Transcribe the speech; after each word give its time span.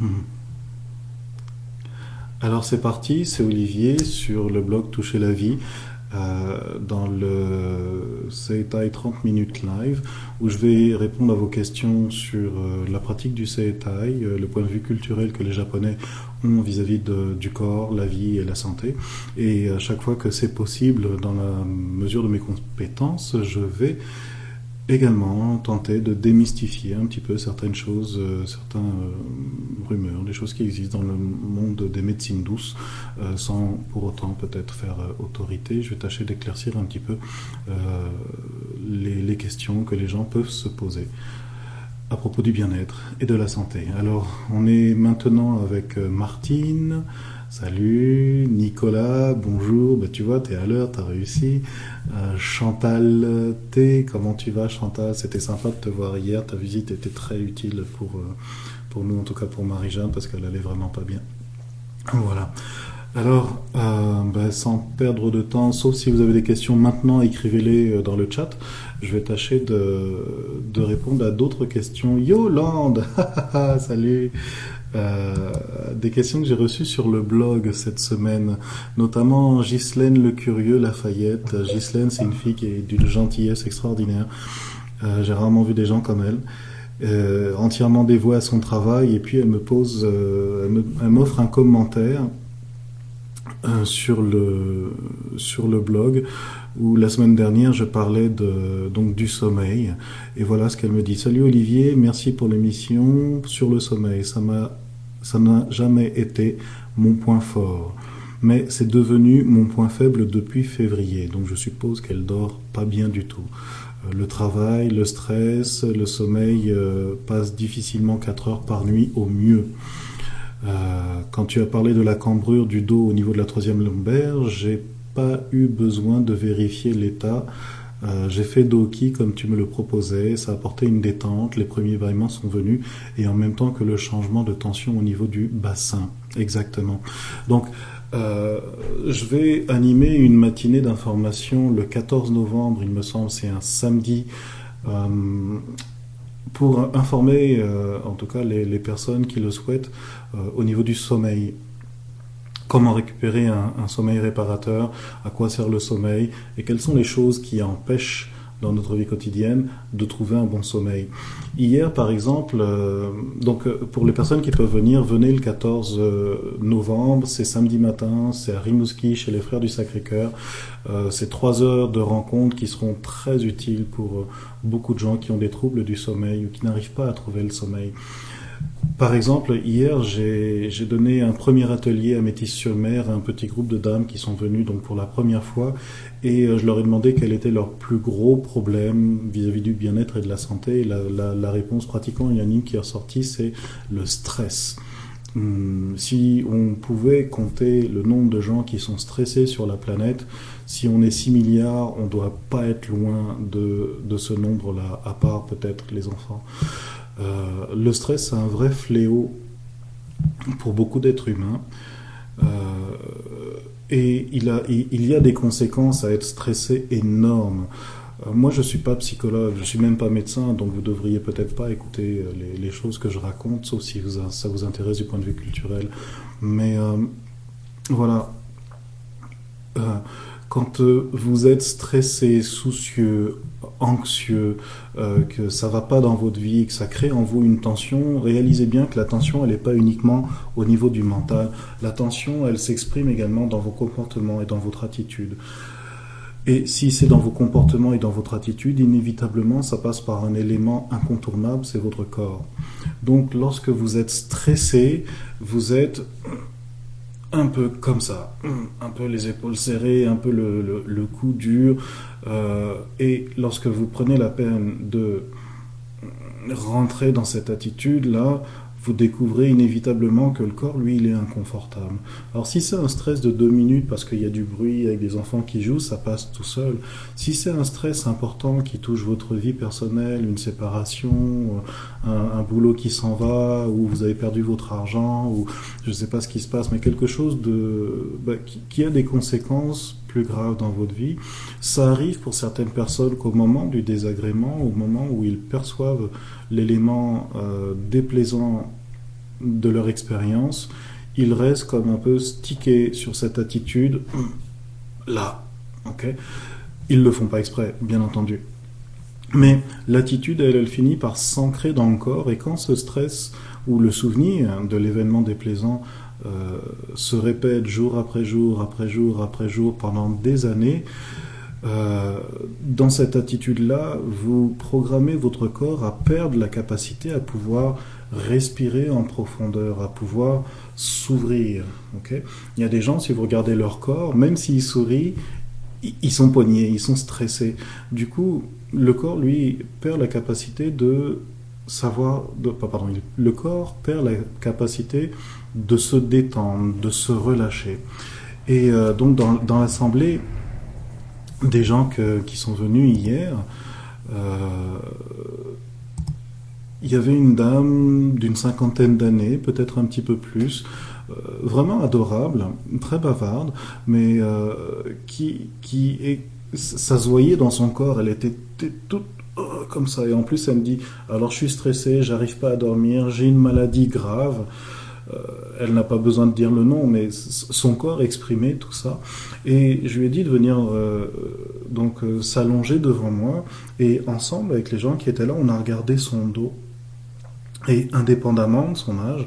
Mhm. 0.00 0.22
Alors 2.40 2.64
c'est 2.64 2.80
parti, 2.80 3.26
c'est 3.26 3.42
Olivier 3.42 3.98
sur 3.98 4.48
le 4.48 4.60
blog 4.60 4.90
Toucher 4.90 5.18
la 5.18 5.32
vie. 5.32 5.58
Euh, 6.14 6.78
dans 6.80 7.06
le 7.06 8.28
Seitai 8.30 8.90
30 8.90 9.24
minutes 9.24 9.62
live 9.62 10.00
où 10.40 10.48
je 10.48 10.56
vais 10.56 10.96
répondre 10.96 11.34
à 11.34 11.36
vos 11.36 11.48
questions 11.48 12.10
sur 12.10 12.52
euh, 12.58 12.86
la 12.90 12.98
pratique 12.98 13.34
du 13.34 13.44
Seitai, 13.44 14.22
euh, 14.22 14.38
le 14.38 14.46
point 14.46 14.62
de 14.62 14.68
vue 14.68 14.80
culturel 14.80 15.32
que 15.32 15.42
les 15.42 15.52
Japonais 15.52 15.98
ont 16.44 16.62
vis-à-vis 16.62 16.98
du 17.38 17.50
corps, 17.50 17.92
la 17.92 18.06
vie 18.06 18.38
et 18.38 18.44
la 18.44 18.54
santé. 18.54 18.96
Et 19.36 19.68
à 19.68 19.78
chaque 19.78 20.00
fois 20.00 20.14
que 20.14 20.30
c'est 20.30 20.54
possible, 20.54 21.20
dans 21.20 21.34
la 21.34 21.62
mesure 21.66 22.22
de 22.22 22.28
mes 22.28 22.38
compétences, 22.38 23.36
je 23.42 23.60
vais 23.60 23.98
également 24.88 25.58
tenter 25.58 26.00
de 26.00 26.14
démystifier 26.14 26.94
un 26.94 27.06
petit 27.06 27.20
peu 27.20 27.36
certaines 27.36 27.74
choses, 27.74 28.18
euh, 28.18 28.46
certaines 28.46 28.80
euh, 28.80 29.86
rumeurs, 29.88 30.22
des 30.22 30.32
choses 30.32 30.54
qui 30.54 30.62
existent 30.62 30.98
dans 30.98 31.04
le 31.04 31.12
monde 31.12 31.90
des 31.92 32.00
médecines 32.00 32.42
douces, 32.42 32.74
euh, 33.20 33.36
sans 33.36 33.78
pour 33.90 34.04
autant 34.04 34.30
peut-être 34.30 34.72
faire 34.72 34.96
autorité. 35.18 35.82
Je 35.82 35.90
vais 35.90 35.96
tâcher 35.96 36.24
d'éclaircir 36.24 36.76
un 36.78 36.84
petit 36.84 36.98
peu 36.98 37.18
les, 38.88 39.22
les, 39.22 39.36
questions 39.36 39.84
que 39.84 39.94
les 39.94 40.08
gens 40.08 40.24
peuvent 40.24 40.48
se 40.48 40.68
poser 40.68 41.06
à 42.10 42.16
propos 42.16 42.40
du 42.40 42.52
bien-être 42.52 43.12
et 43.20 43.26
de 43.26 43.34
la 43.34 43.48
santé. 43.48 43.88
Alors, 43.98 44.26
on 44.50 44.66
est 44.66 44.94
maintenant 44.94 45.62
avec 45.62 45.98
Martine. 45.98 47.04
Salut, 47.50 48.46
Nicolas, 48.50 49.32
bonjour, 49.32 49.96
bah, 49.96 50.06
tu 50.12 50.22
vois, 50.22 50.38
t'es 50.38 50.54
à 50.54 50.66
l'heure, 50.66 50.92
t'as 50.92 51.04
réussi. 51.04 51.62
Euh, 52.14 52.36
Chantal 52.36 53.54
T, 53.70 54.04
comment 54.04 54.34
tu 54.34 54.50
vas 54.50 54.68
Chantal? 54.68 55.14
C'était 55.14 55.40
sympa 55.40 55.70
de 55.70 55.74
te 55.74 55.88
voir 55.88 56.18
hier, 56.18 56.44
ta 56.44 56.56
visite 56.56 56.90
était 56.90 57.08
très 57.08 57.40
utile 57.40 57.84
pour, 57.96 58.10
euh, 58.16 58.34
pour 58.90 59.02
nous, 59.02 59.18
en 59.18 59.22
tout 59.22 59.32
cas 59.32 59.46
pour 59.46 59.64
Marie-Jeanne, 59.64 60.10
parce 60.12 60.26
qu'elle 60.26 60.44
allait 60.44 60.58
vraiment 60.58 60.88
pas 60.88 61.00
bien. 61.00 61.20
Voilà. 62.12 62.52
Alors, 63.16 63.64
euh, 63.76 64.22
bah, 64.24 64.50
sans 64.50 64.76
perdre 64.98 65.30
de 65.30 65.40
temps, 65.40 65.72
sauf 65.72 65.94
si 65.94 66.10
vous 66.10 66.20
avez 66.20 66.34
des 66.34 66.42
questions 66.42 66.76
maintenant, 66.76 67.22
écrivez-les 67.22 68.02
dans 68.02 68.14
le 68.14 68.28
chat. 68.30 68.50
Je 69.00 69.10
vais 69.14 69.22
tâcher 69.22 69.58
de, 69.58 70.62
de 70.70 70.80
répondre 70.82 71.24
à 71.24 71.30
d'autres 71.30 71.64
questions. 71.64 72.18
Yolande 72.18 73.04
Salut 73.78 74.32
euh, 74.94 75.52
des 75.94 76.10
questions 76.10 76.40
que 76.40 76.46
j'ai 76.46 76.54
reçues 76.54 76.86
sur 76.86 77.08
le 77.08 77.20
blog 77.20 77.72
cette 77.72 77.98
semaine, 77.98 78.56
notamment 78.96 79.60
Ghislaine 79.60 80.22
Le 80.22 80.32
Curieux 80.32 80.78
Lafayette. 80.78 81.54
Ghislaine, 81.54 82.10
c'est 82.10 82.24
une 82.24 82.32
fille 82.32 82.54
qui 82.54 82.66
est 82.66 82.86
d'une 82.86 83.06
gentillesse 83.06 83.66
extraordinaire. 83.66 84.26
Euh, 85.04 85.22
j'ai 85.22 85.32
rarement 85.32 85.62
vu 85.62 85.74
des 85.74 85.86
gens 85.86 86.00
comme 86.00 86.24
elle. 86.26 86.38
Euh, 87.00 87.54
entièrement 87.56 88.02
dévouée 88.02 88.36
à 88.36 88.40
son 88.40 88.58
travail 88.58 89.14
et 89.14 89.20
puis 89.20 89.38
elle 89.38 89.46
me 89.46 89.60
pose, 89.60 90.04
elle 90.04 91.08
m'offre 91.08 91.38
un 91.38 91.46
commentaire 91.46 92.22
sur 93.84 94.20
le 94.20 94.92
sur 95.36 95.68
le 95.68 95.80
blog 95.80 96.24
où 96.80 96.96
la 96.96 97.08
semaine 97.08 97.34
dernière 97.34 97.72
je 97.72 97.84
parlais 97.84 98.28
donc 98.28 99.14
du 99.14 99.28
sommeil 99.28 99.94
et 100.36 100.44
voilà 100.44 100.68
ce 100.68 100.76
qu'elle 100.76 100.92
me 100.92 101.02
dit. 101.02 101.16
Salut 101.16 101.42
Olivier, 101.42 101.94
merci 101.96 102.32
pour 102.32 102.48
l'émission 102.48 103.42
sur 103.46 103.70
le 103.70 103.80
sommeil. 103.80 104.24
Ça 104.24 104.40
m'a 104.40 104.78
ça 105.22 105.38
n'a 105.38 105.66
jamais 105.70 106.12
été 106.16 106.58
mon 106.96 107.14
point 107.14 107.40
fort, 107.40 107.94
mais 108.40 108.66
c'est 108.68 108.88
devenu 108.88 109.42
mon 109.44 109.66
point 109.66 109.88
faible 109.88 110.28
depuis 110.28 110.62
février. 110.62 111.26
Donc 111.26 111.46
je 111.46 111.54
suppose 111.54 112.00
qu'elle 112.00 112.24
dort 112.24 112.60
pas 112.72 112.84
bien 112.84 113.08
du 113.08 113.24
tout. 113.24 113.42
Euh, 114.06 114.12
le 114.16 114.26
travail, 114.26 114.88
le 114.88 115.04
stress, 115.04 115.84
le 115.84 116.06
sommeil 116.06 116.70
euh, 116.70 117.14
passe 117.26 117.54
difficilement 117.54 118.16
4 118.16 118.48
heures 118.48 118.60
par 118.60 118.84
nuit 118.84 119.10
au 119.14 119.26
mieux. 119.26 119.66
Euh, 120.66 121.20
quand 121.30 121.46
tu 121.46 121.60
as 121.60 121.66
parlé 121.66 121.94
de 121.94 122.00
la 122.00 122.14
cambrure 122.14 122.66
du 122.66 122.82
dos 122.82 123.06
au 123.06 123.12
niveau 123.12 123.32
de 123.32 123.38
la 123.38 123.44
troisième 123.44 123.82
lombaire, 123.82 124.48
j'ai 124.48 124.82
pas 125.14 125.40
eu 125.52 125.66
besoin 125.66 126.20
de 126.20 126.32
vérifier 126.32 126.92
l'état. 126.92 127.46
Euh, 128.04 128.28
j'ai 128.28 128.44
fait 128.44 128.62
Doki 128.62 129.12
comme 129.12 129.34
tu 129.34 129.48
me 129.48 129.56
le 129.56 129.66
proposais, 129.66 130.36
ça 130.36 130.52
a 130.52 130.54
apporté 130.54 130.86
une 130.86 131.00
détente, 131.00 131.56
les 131.56 131.64
premiers 131.64 131.96
vaillements 131.96 132.28
sont 132.28 132.46
venus, 132.46 132.80
et 133.16 133.26
en 133.26 133.34
même 133.34 133.54
temps 133.54 133.70
que 133.70 133.82
le 133.82 133.96
changement 133.96 134.44
de 134.44 134.52
tension 134.52 134.96
au 134.96 135.02
niveau 135.02 135.26
du 135.26 135.48
bassin. 135.48 136.10
Exactement. 136.36 137.00
Donc, 137.48 137.66
euh, 138.14 138.60
je 139.06 139.24
vais 139.24 139.68
animer 139.68 140.14
une 140.14 140.34
matinée 140.34 140.80
d'information 140.80 141.70
le 141.70 141.82
14 141.82 142.30
novembre, 142.30 142.82
il 142.84 142.90
me 142.90 143.02
semble, 143.02 143.30
c'est 143.30 143.48
un 143.48 143.60
samedi, 143.60 144.26
euh, 144.86 145.58
pour 146.52 146.96
informer 146.96 147.62
en 148.04 148.12
tout 148.12 148.26
cas 148.26 148.42
les, 148.42 148.78
personnes 148.78 149.26
qui 149.26 149.38
le 149.38 149.50
souhaitent 149.50 149.90
au 150.56 150.64
niveau 150.64 150.82
du 150.82 150.94
sommeil 150.94 151.54
comment 152.68 152.92
récupérer 152.92 153.46
un, 153.46 153.88
sommeil 153.88 154.20
réparateur, 154.20 154.92
à 155.24 155.30
quoi 155.30 155.48
sert 155.48 155.68
le 155.68 155.78
sommeil? 155.78 156.30
Et 156.56 156.62
quelles 156.62 156.80
sont 156.80 156.94
les 156.94 157.04
choses 157.04 157.40
qui 157.40 157.62
empêchent 157.62 158.30
dans 158.60 158.72
notre 158.72 158.96
vie 158.96 159.06
quotidienne 159.06 159.68
de 159.94 160.04
trouver 160.04 160.36
un 160.36 160.44
bon 160.44 160.62
sommeil? 160.62 161.08
Hier, 161.56 161.92
par 161.92 162.10
exemple, 162.10 162.56
euh, 162.60 163.10
donc 163.40 163.66
euh, 163.66 163.88
pour 163.90 164.04
les 164.04 164.12
personnes 164.12 164.42
qui 164.42 164.50
peuvent 164.50 164.70
venir, 164.70 165.02
venez 165.02 165.32
le 165.32 165.40
14 165.40 165.96
euh, 165.98 166.58
novembre, 166.60 167.26
c'est 167.26 167.44
samedi 167.44 167.78
matin, 167.78 168.32
c'est 168.32 168.54
à 168.54 168.60
Rimouski 168.60 169.16
chez 169.16 169.32
les 169.32 169.40
Frères 169.40 169.60
du 169.60 169.68
Sacré-Cœur. 169.68 170.30
c'est 171.10 171.28
trois 171.28 171.62
heures 171.62 171.88
de 171.88 172.00
rencontres 172.00 172.56
qui 172.56 172.66
seront 172.66 172.94
très 173.00 173.44
utiles 173.44 173.84
pour 173.84 174.26
beaucoup 174.62 174.94
de 174.94 174.98
gens 174.98 175.16
qui 175.16 175.32
ont 175.32 175.38
des 175.38 175.50
troubles 175.50 175.84
du 175.84 175.96
sommeil 175.96 176.44
ou 176.44 176.48
qui 176.48 176.64
n'arrivent 176.64 176.92
pas 176.92 177.08
à 177.08 177.12
trouver 177.12 177.42
le 177.42 177.50
sommeil. 177.50 177.92
Par 178.98 179.14
exemple, 179.14 179.60
hier, 179.64 180.02
j'ai 180.02 180.84
donné 180.84 181.20
un 181.20 181.30
premier 181.30 181.70
atelier 181.70 182.16
à 182.16 182.20
Métis-sur-Mer 182.20 183.08
à 183.08 183.12
un 183.12 183.20
petit 183.20 183.46
groupe 183.46 183.68
de 183.68 183.78
dames 183.78 184.06
qui 184.06 184.18
sont 184.18 184.34
venues 184.34 184.64
donc 184.64 184.82
pour 184.82 184.96
la 184.96 185.06
première 185.06 185.44
fois 185.44 185.76
et 186.24 186.46
euh, 186.46 186.58
je 186.58 186.66
leur 186.66 186.80
ai 186.80 186.82
demandé 186.82 187.14
quel 187.14 187.32
était 187.32 187.52
leur 187.52 187.70
plus 187.70 187.98
gros 187.98 188.36
problème 188.36 189.30
vis-à-vis 189.32 189.60
du 189.60 189.72
bien-être 189.72 190.16
et 190.16 190.20
de 190.20 190.28
la 190.28 190.36
santé. 190.36 190.82
la, 190.82 191.50
réponse 191.52 191.86
pratiquement 191.86 192.28
unanime 192.28 192.64
qui 192.64 192.74
est 192.74 192.80
ressortie, 192.80 193.22
c'est 193.22 193.52
le 193.88 194.04
stress. 194.04 194.74
Hum, 195.36 195.94
si 195.96 196.44
on 196.50 196.74
pouvait 196.74 197.26
compter 197.26 197.86
le 197.86 198.02
nombre 198.02 198.30
de 198.30 198.40
gens 198.40 198.64
qui 198.64 198.80
sont 198.80 198.98
stressés 198.98 199.46
sur 199.46 199.68
la 199.68 199.76
planète, 199.76 200.26
si 200.66 200.88
on 200.88 201.02
est 201.02 201.12
6 201.12 201.30
milliards, 201.30 201.96
on 201.98 202.04
ne 202.04 202.08
doit 202.08 202.36
pas 202.50 202.66
être 202.66 202.88
loin 202.88 203.38
de, 203.40 204.00
de 204.02 204.16
ce 204.16 204.34
nombre-là, 204.34 205.00
à 205.04 205.14
part 205.14 205.46
peut-être 205.46 205.84
les 205.92 206.08
enfants. 206.08 206.42
Euh, 207.20 207.66
le 207.74 207.92
stress, 207.92 208.30
c'est 208.30 208.36
un 208.36 208.46
vrai 208.46 208.70
fléau 208.70 209.32
pour 210.58 210.72
beaucoup 210.72 211.00
d'êtres 211.00 211.28
humains. 211.28 211.60
Euh, 212.42 212.46
et 213.90 214.28
il, 214.32 214.50
a, 214.50 214.62
il, 214.68 215.06
y 215.06 215.14
a 215.14 215.20
des 215.20 215.32
conséquences 215.32 216.04
à 216.04 216.10
être 216.12 216.22
stressé 216.22 216.86
énormes. 216.90 217.66
Euh, 218.26 218.30
moi, 218.32 218.50
je 218.50 218.62
suis 218.62 218.78
pas 218.78 218.94
psychologue, 218.96 219.54
je 219.58 219.64
suis 219.64 219.78
même 219.78 219.96
pas 219.96 220.10
médecin, 220.10 220.52
donc 220.52 220.72
vous 220.72 220.80
devriez 220.80 221.20
peut-être 221.20 221.54
pas 221.54 221.70
écouter 221.70 222.24
les, 222.60 222.70
choses 222.70 222.98
que 222.98 223.08
je 223.08 223.18
raconte, 223.18 223.66
sauf 223.66 223.82
si 223.82 224.02
ça 224.30 224.48
vous 224.48 224.64
intéresse 224.64 224.98
du 224.98 225.04
point 225.04 225.18
de 225.18 225.24
vue 225.24 225.34
culturel. 225.34 225.88
Mais 226.42 226.76
voilà. 227.90 228.30
quand 230.48 230.80
vous 230.80 231.46
êtes 231.46 231.62
stressé, 231.62 232.42
soucieux, 232.42 233.40
anxieux, 233.80 234.56
euh, 234.96 235.20
que 235.22 235.48
ça 235.48 235.68
va 235.68 235.80
pas 235.80 236.00
dans 236.00 236.14
votre 236.14 236.40
vie, 236.40 236.66
que 236.66 236.72
ça 236.72 236.86
crée 236.86 237.10
en 237.10 237.22
vous 237.22 237.44
une 237.44 237.60
tension, 237.60 238.20
réalisez 238.20 238.66
bien 238.66 238.86
que 238.86 238.98
la 238.98 239.04
tension, 239.04 239.44
elle 239.44 239.50
n'est 239.50 239.56
pas 239.56 239.74
uniquement 239.74 240.28
au 240.56 240.64
niveau 240.64 240.90
du 240.90 241.02
mental. 241.02 241.50
La 241.82 241.90
tension, 241.90 242.46
elle 242.46 242.58
s'exprime 242.58 243.08
également 243.08 243.46
dans 243.46 243.58
vos 243.58 243.70
comportements 243.70 244.40
et 244.40 244.46
dans 244.46 244.58
votre 244.58 244.84
attitude. 244.84 245.36
Et 246.46 246.66
si 246.66 246.90
c'est 246.90 247.06
dans 247.06 247.18
vos 247.18 247.30
comportements 247.30 247.92
et 247.92 247.98
dans 247.98 248.10
votre 248.10 248.32
attitude, 248.32 248.80
inévitablement, 248.80 249.60
ça 249.60 249.76
passe 249.76 250.00
par 250.00 250.24
un 250.24 250.34
élément 250.34 250.88
incontournable, 250.90 251.66
c'est 251.66 251.78
votre 251.78 252.04
corps. 252.04 252.46
Donc, 253.02 253.34
lorsque 253.34 253.68
vous 253.68 253.98
êtes 253.98 254.08
stressé, 254.08 255.04
vous 255.40 255.74
êtes 255.74 256.00
un 257.32 257.46
peu 257.46 257.68
comme 257.68 258.00
ça, 258.00 258.34
un 258.80 258.88
peu 258.88 259.04
les 259.04 259.28
épaules 259.28 259.56
serrées, 259.56 260.06
un 260.06 260.16
peu 260.16 260.30
le, 260.30 260.82
le, 260.86 261.06
cou 261.06 261.32
dur. 261.32 261.76
Euh, 262.26 262.74
et 262.98 263.28
lorsque 263.36 263.66
vous 263.66 263.86
prenez 263.86 264.16
la 264.16 264.28
peine 264.28 264.88
de 264.90 265.24
rentrer 266.50 267.12
dans 267.12 267.24
cette 267.24 267.50
attitude-là, 267.50 268.42
vous 268.84 268.92
découvrez 268.92 269.50
inévitablement 269.50 270.30
que 270.30 270.44
le 270.44 270.52
corps, 270.52 270.78
lui, 270.78 270.96
il 270.96 271.06
est 271.06 271.12
inconfortable. 271.12 271.96
Alors 272.32 272.46
si 272.46 272.60
c'est 272.60 272.76
un 272.76 272.86
stress 272.86 273.20
de 273.20 273.30
deux 273.30 273.50
minutes 273.50 273.88
parce 273.88 274.04
qu'il 274.04 274.20
y 274.20 274.24
a 274.24 274.30
du 274.30 274.44
bruit 274.44 274.86
avec 274.86 275.00
des 275.00 275.16
enfants 275.16 275.42
qui 275.42 275.62
jouent, 275.62 275.80
ça 275.80 275.96
passe 275.96 276.30
tout 276.32 276.44
seul. 276.44 276.76
Si 277.16 277.34
c'est 277.34 277.50
un 277.50 277.64
stress 277.64 278.06
important 278.06 278.60
qui 278.60 278.78
touche 278.78 279.02
votre 279.02 279.34
vie 279.34 279.52
personnelle, 279.52 280.24
une 280.24 280.38
séparation, 280.38 281.62
un, 282.06 282.42
boulot 282.42 282.72
qui 282.72 282.88
s'en 282.88 283.14
va, 283.14 283.68
ou 283.68 283.88
vous 283.88 284.04
avez 284.04 284.14
perdu 284.14 284.42
votre 284.42 284.72
argent, 284.72 285.28
ou 285.28 285.46
je 285.82 285.90
ne 285.90 285.94
sais 285.94 286.06
pas 286.06 286.20
ce 286.20 286.28
qui 286.28 286.40
se 286.40 286.48
passe, 286.48 286.70
mais 286.70 286.78
quelque 286.78 287.06
chose 287.06 287.36
bah, 288.24 288.34
qui, 288.68 288.84
a 288.84 288.90
des 288.90 289.04
conséquences 289.04 289.97
plus 290.08 290.24
graves 290.24 290.56
dans 290.56 290.70
votre 290.70 290.94
vie, 290.94 291.16
ça 291.60 291.92
arrive 291.92 292.18
pour 292.18 292.34
certaines 292.34 292.70
personnes 292.70 293.16
qu'au 293.16 293.30
moment 293.30 293.66
du 293.66 293.82
désagrément, 293.82 294.60
au 294.60 294.70
moment 294.70 295.06
où 295.08 295.22
ils 295.24 295.38
perçoivent 295.38 296.08
l'élément 296.50 297.30
euh, 297.36 297.74
déplaisant 297.90 298.72
de 299.40 299.68
leur 299.68 299.88
expérience, 299.88 300.68
ils 301.16 301.32
restent 301.32 301.66
comme 301.66 301.90
un 301.90 301.96
peu 301.96 302.18
stickés 302.18 302.92
sur 302.92 303.14
cette 303.14 303.38
attitude 303.38 304.00
là. 305.06 305.44
ok? 305.84 306.06
Ils 306.88 307.02
le 307.02 307.12
font 307.12 307.26
pas 307.26 307.38
exprès, 307.38 307.74
bien 307.80 308.00
entendu. 308.00 308.40
Mais 309.34 309.62
l'attitude, 309.88 310.40
elle, 310.40 310.56
elle 310.56 310.68
finit 310.68 310.96
par 310.96 311.18
s'ancrer 311.18 311.74
dans 311.74 311.90
le 311.90 311.98
corps, 311.98 312.30
et 312.30 312.38
quand 312.38 312.56
ce 312.56 312.74
stress 312.74 313.32
ou 313.68 313.78
le 313.78 313.90
souvenir 313.90 314.62
de 314.64 314.76
l'événement 314.76 315.22
déplaisant 315.22 315.82
euh, 316.26 316.58
se 316.94 317.14
répète 317.14 317.66
jour 317.66 317.96
après 317.98 318.24
jour, 318.24 318.60
après 318.60 318.88
jour, 318.88 319.22
après 319.22 319.48
jour, 319.48 319.76
pendant 319.76 320.10
des 320.10 320.46
années, 320.46 320.84
euh, 321.64 322.18
dans 322.62 322.90
cette 322.90 323.14
attitude-là, 323.14 323.98
vous 324.04 324.56
programmez 324.58 325.14
votre 325.14 325.48
corps 325.48 325.84
à 325.84 325.98
perdre 325.98 326.38
la 326.38 326.48
capacité 326.48 327.12
à 327.12 327.20
pouvoir 327.20 327.78
respirer 328.12 328.90
en 328.90 329.02
profondeur, 329.02 329.82
à 329.82 329.92
pouvoir 329.92 330.44
s'ouvrir. 330.76 331.64
Il 332.10 332.62
y 332.62 332.64
a 332.64 332.68
des 332.68 332.80
gens, 332.80 333.00
si 333.00 333.12
vous 333.12 333.22
regardez 333.22 333.54
leur 333.54 333.80
corps, 333.80 334.16
même 334.16 334.36
s'ils 334.36 334.62
sourient, 334.62 335.14
ils 335.82 336.12
sont 336.12 336.30
poignés, 336.30 336.68
ils 336.68 336.80
sont 336.80 336.96
stressés. 336.96 337.54
Du 337.92 338.08
coup, 338.08 338.44
le 338.72 338.92
corps, 338.92 339.18
lui, 339.18 339.58
perd 339.80 340.00
la 340.00 340.06
capacité 340.06 340.70
de 340.70 341.20
savoir, 341.68 342.22
pardon, 342.60 342.88
le 343.16 343.32
corps 343.32 343.74
perd 343.82 344.04
la 344.04 344.12
capacité 344.40 345.12
de 345.54 345.76
se 345.76 345.96
détendre, 345.96 346.74
de 346.80 346.90
se 346.90 347.12
relâcher. 347.12 347.78
Et 348.48 348.70
euh, 348.70 348.92
donc, 348.92 349.14
dans, 349.14 349.34
dans 349.34 349.60
l'assemblée, 349.60 350.20
des 351.42 351.62
gens 351.62 351.88
qui 352.26 352.36
sont 352.36 352.54
venus 352.54 352.96
hier, 352.98 353.36
euh, 354.12 354.78
il 356.82 356.90
y 356.90 356.96
avait 356.96 357.14
une 357.14 357.36
dame 357.36 358.14
d'une 358.14 358.34
cinquantaine 358.34 358.96
d'années, 358.96 359.36
peut-être 359.36 359.78
un 359.78 359.84
petit 359.84 360.02
peu 360.02 360.16
plus, 360.16 360.64
euh, 361.10 361.14
vraiment 361.42 361.82
adorable, 361.82 362.46
très 362.80 362.98
bavarde, 362.98 363.52
mais 363.86 364.20
qui, 365.06 365.50
qui 365.60 366.20
ça 366.54 366.98
se 366.98 367.08
voyait 367.08 367.36
dans 367.36 367.50
son 367.50 367.68
corps, 367.68 368.00
elle 368.00 368.08
était 368.08 368.34
toute 368.88 369.04
oh, 369.38 369.64
comme 369.68 369.86
ça. 369.86 370.06
Et 370.06 370.12
en 370.12 370.22
plus, 370.22 370.48
elle 370.48 370.56
me 370.56 370.62
dit, 370.62 370.78
alors 371.08 371.30
je 371.30 371.36
suis 371.36 371.50
stressée, 371.50 372.02
j'arrive 372.02 372.38
pas 372.38 372.50
à 372.50 372.56
dormir, 372.56 373.10
j'ai 373.10 373.26
une 373.26 373.38
maladie 373.38 373.86
grave. 373.86 374.40
Euh, 375.12 375.16
elle 375.60 375.72
n'a 375.72 375.84
pas 375.84 375.96
besoin 375.96 376.26
de 376.26 376.34
dire 376.34 376.50
le 376.50 376.64
nom, 376.64 376.86
mais 376.86 377.08
son 377.10 377.74
corps 377.74 378.02
exprimait 378.02 378.54
tout 378.54 378.72
ça. 378.72 379.00
Et 379.46 379.80
je 379.84 379.98
lui 379.98 380.06
ai 380.06 380.10
dit 380.10 380.22
de 380.22 380.30
venir 380.30 380.58
donc 381.70 382.00
s'allonger 382.20 382.78
devant 382.78 383.10
moi. 383.10 383.44
Et 383.80 384.02
ensemble, 384.06 384.52
avec 384.52 384.70
les 384.70 384.78
gens 384.78 384.96
qui 384.96 385.08
étaient 385.08 385.26
là, 385.26 385.34
on 385.36 385.48
a 385.48 385.58
regardé 385.58 385.96
son 385.96 386.26
dos. 386.26 386.52
Et 387.66 387.88
indépendamment 387.92 388.70
de 388.72 388.76
son 388.76 388.98
âge, 388.98 389.26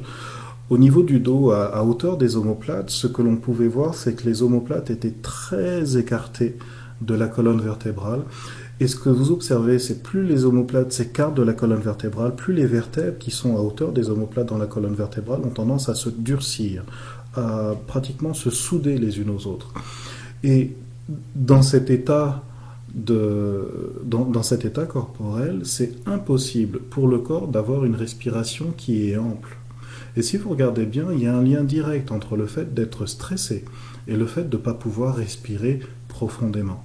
au 0.72 0.78
niveau 0.78 1.02
du 1.02 1.20
dos, 1.20 1.50
à, 1.50 1.84
hauteur 1.84 2.16
des 2.16 2.36
omoplates, 2.36 2.88
ce 2.88 3.06
que 3.06 3.20
l'on 3.20 3.36
pouvait 3.36 3.68
voir, 3.68 3.94
c'est 3.94 4.14
que 4.14 4.24
les 4.24 4.42
omoplates 4.42 4.88
étaient 4.88 5.12
très 5.20 5.98
écartées 5.98 6.56
de 7.02 7.14
la 7.14 7.28
colonne 7.28 7.60
vertébrale. 7.60 8.22
Et 8.80 8.88
ce 8.88 8.96
que 8.96 9.08
vous 9.08 9.30
observez, 9.30 9.78
c'est 9.78 10.02
plus 10.02 10.24
les 10.24 10.44
omoplates 10.44 10.92
s'écartent 10.92 11.36
de 11.36 11.42
la 11.42 11.52
colonne 11.52 11.80
vertébrale, 11.80 12.34
plus 12.34 12.54
les 12.54 12.66
vertèbres 12.66 13.18
qui 13.18 13.30
sont 13.30 13.56
à 13.56 13.60
hauteur 13.60 13.92
des 13.92 14.10
omoplates 14.10 14.48
dans 14.48 14.58
la 14.58 14.66
colonne 14.66 14.94
vertébrale 14.94 15.40
ont 15.44 15.50
tendance 15.50 15.88
à 15.88 15.94
se 15.94 16.08
durcir, 16.08 16.84
à 17.34 17.74
pratiquement 17.86 18.34
se 18.34 18.50
souder 18.50 18.98
les 18.98 19.20
unes 19.20 19.30
aux 19.30 19.46
autres. 19.46 19.72
Et 20.42 20.74
dans 21.36 21.62
cet 21.62 21.90
état 21.90 22.42
dans 22.94 24.42
cet 24.42 24.66
état 24.66 24.84
corporel, 24.84 25.60
c'est 25.64 25.94
impossible 26.06 26.78
pour 26.78 27.08
le 27.08 27.18
corps 27.18 27.48
d'avoir 27.48 27.86
une 27.86 27.94
respiration 27.94 28.74
qui 28.76 29.10
est 29.10 29.16
ample. 29.16 29.56
Et 30.16 30.22
si 30.22 30.36
vous 30.36 30.50
regardez 30.50 30.84
bien, 30.84 31.06
il 31.10 31.22
y 31.22 31.26
a 31.26 31.34
un 31.34 31.42
lien 31.42 31.64
direct 31.64 32.12
entre 32.12 32.36
le 32.36 32.46
fait 32.46 32.74
d'être 32.74 33.06
stressé 33.06 33.64
et 34.08 34.16
le 34.16 34.26
fait 34.26 34.48
de 34.48 34.56
ne 34.58 34.62
pas 34.62 34.74
pouvoir 34.74 35.16
respirer 35.16 35.80
profondément. 36.08 36.84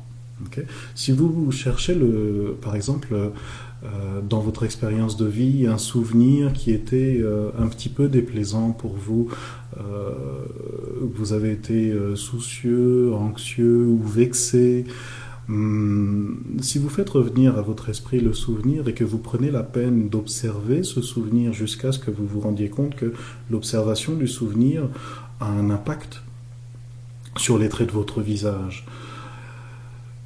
Si 0.96 1.12
vous 1.12 1.52
cherchez, 1.52 1.96
le, 1.96 2.58
par 2.62 2.76
exemple, 2.76 3.08
euh, 3.14 4.22
dans 4.28 4.40
votre 4.40 4.64
expérience 4.64 5.18
de 5.18 5.26
vie, 5.26 5.68
un 5.68 5.78
souvenir 5.78 6.54
qui 6.54 6.72
était 6.72 7.20
euh, 7.22 7.50
un 7.60 7.68
petit 7.68 7.90
peu 7.90 8.08
déplaisant 8.08 8.72
pour 8.72 8.96
vous, 8.96 9.30
euh, 9.80 10.12
vous 11.02 11.34
avez 11.34 11.52
été 11.52 11.94
soucieux, 12.16 13.14
anxieux 13.14 13.86
ou 13.86 14.02
vexé, 14.04 14.86
Hum, 15.50 16.44
si 16.60 16.78
vous 16.78 16.90
faites 16.90 17.10
revenir 17.10 17.58
à 17.58 17.62
votre 17.62 17.90
esprit 17.90 18.20
le 18.20 18.34
souvenir 18.34 18.86
et 18.90 18.94
que 18.94 19.06
vous 19.06 19.18
prenez 19.18 19.50
la 19.50 19.64
peine 19.64 20.10
d'observer 20.10 20.84
ce 20.84 21.02
souvenir 21.02 21.54
jusqu'à 21.54 21.94
ce 21.94 22.00
que 22.00 22.12
vous 22.12 22.28
vous 22.28 22.42
rendiez 22.42 22.70
compte 22.70 22.98
que 22.98 23.14
l'observation 23.50 24.16
du 24.16 24.28
souvenir 24.28 24.90
a 25.40 25.46
un 25.46 25.70
impact 25.70 26.22
sur 27.38 27.58
les 27.58 27.70
traits 27.70 27.88
de 27.88 27.94
votre 27.94 28.20
visage, 28.20 28.86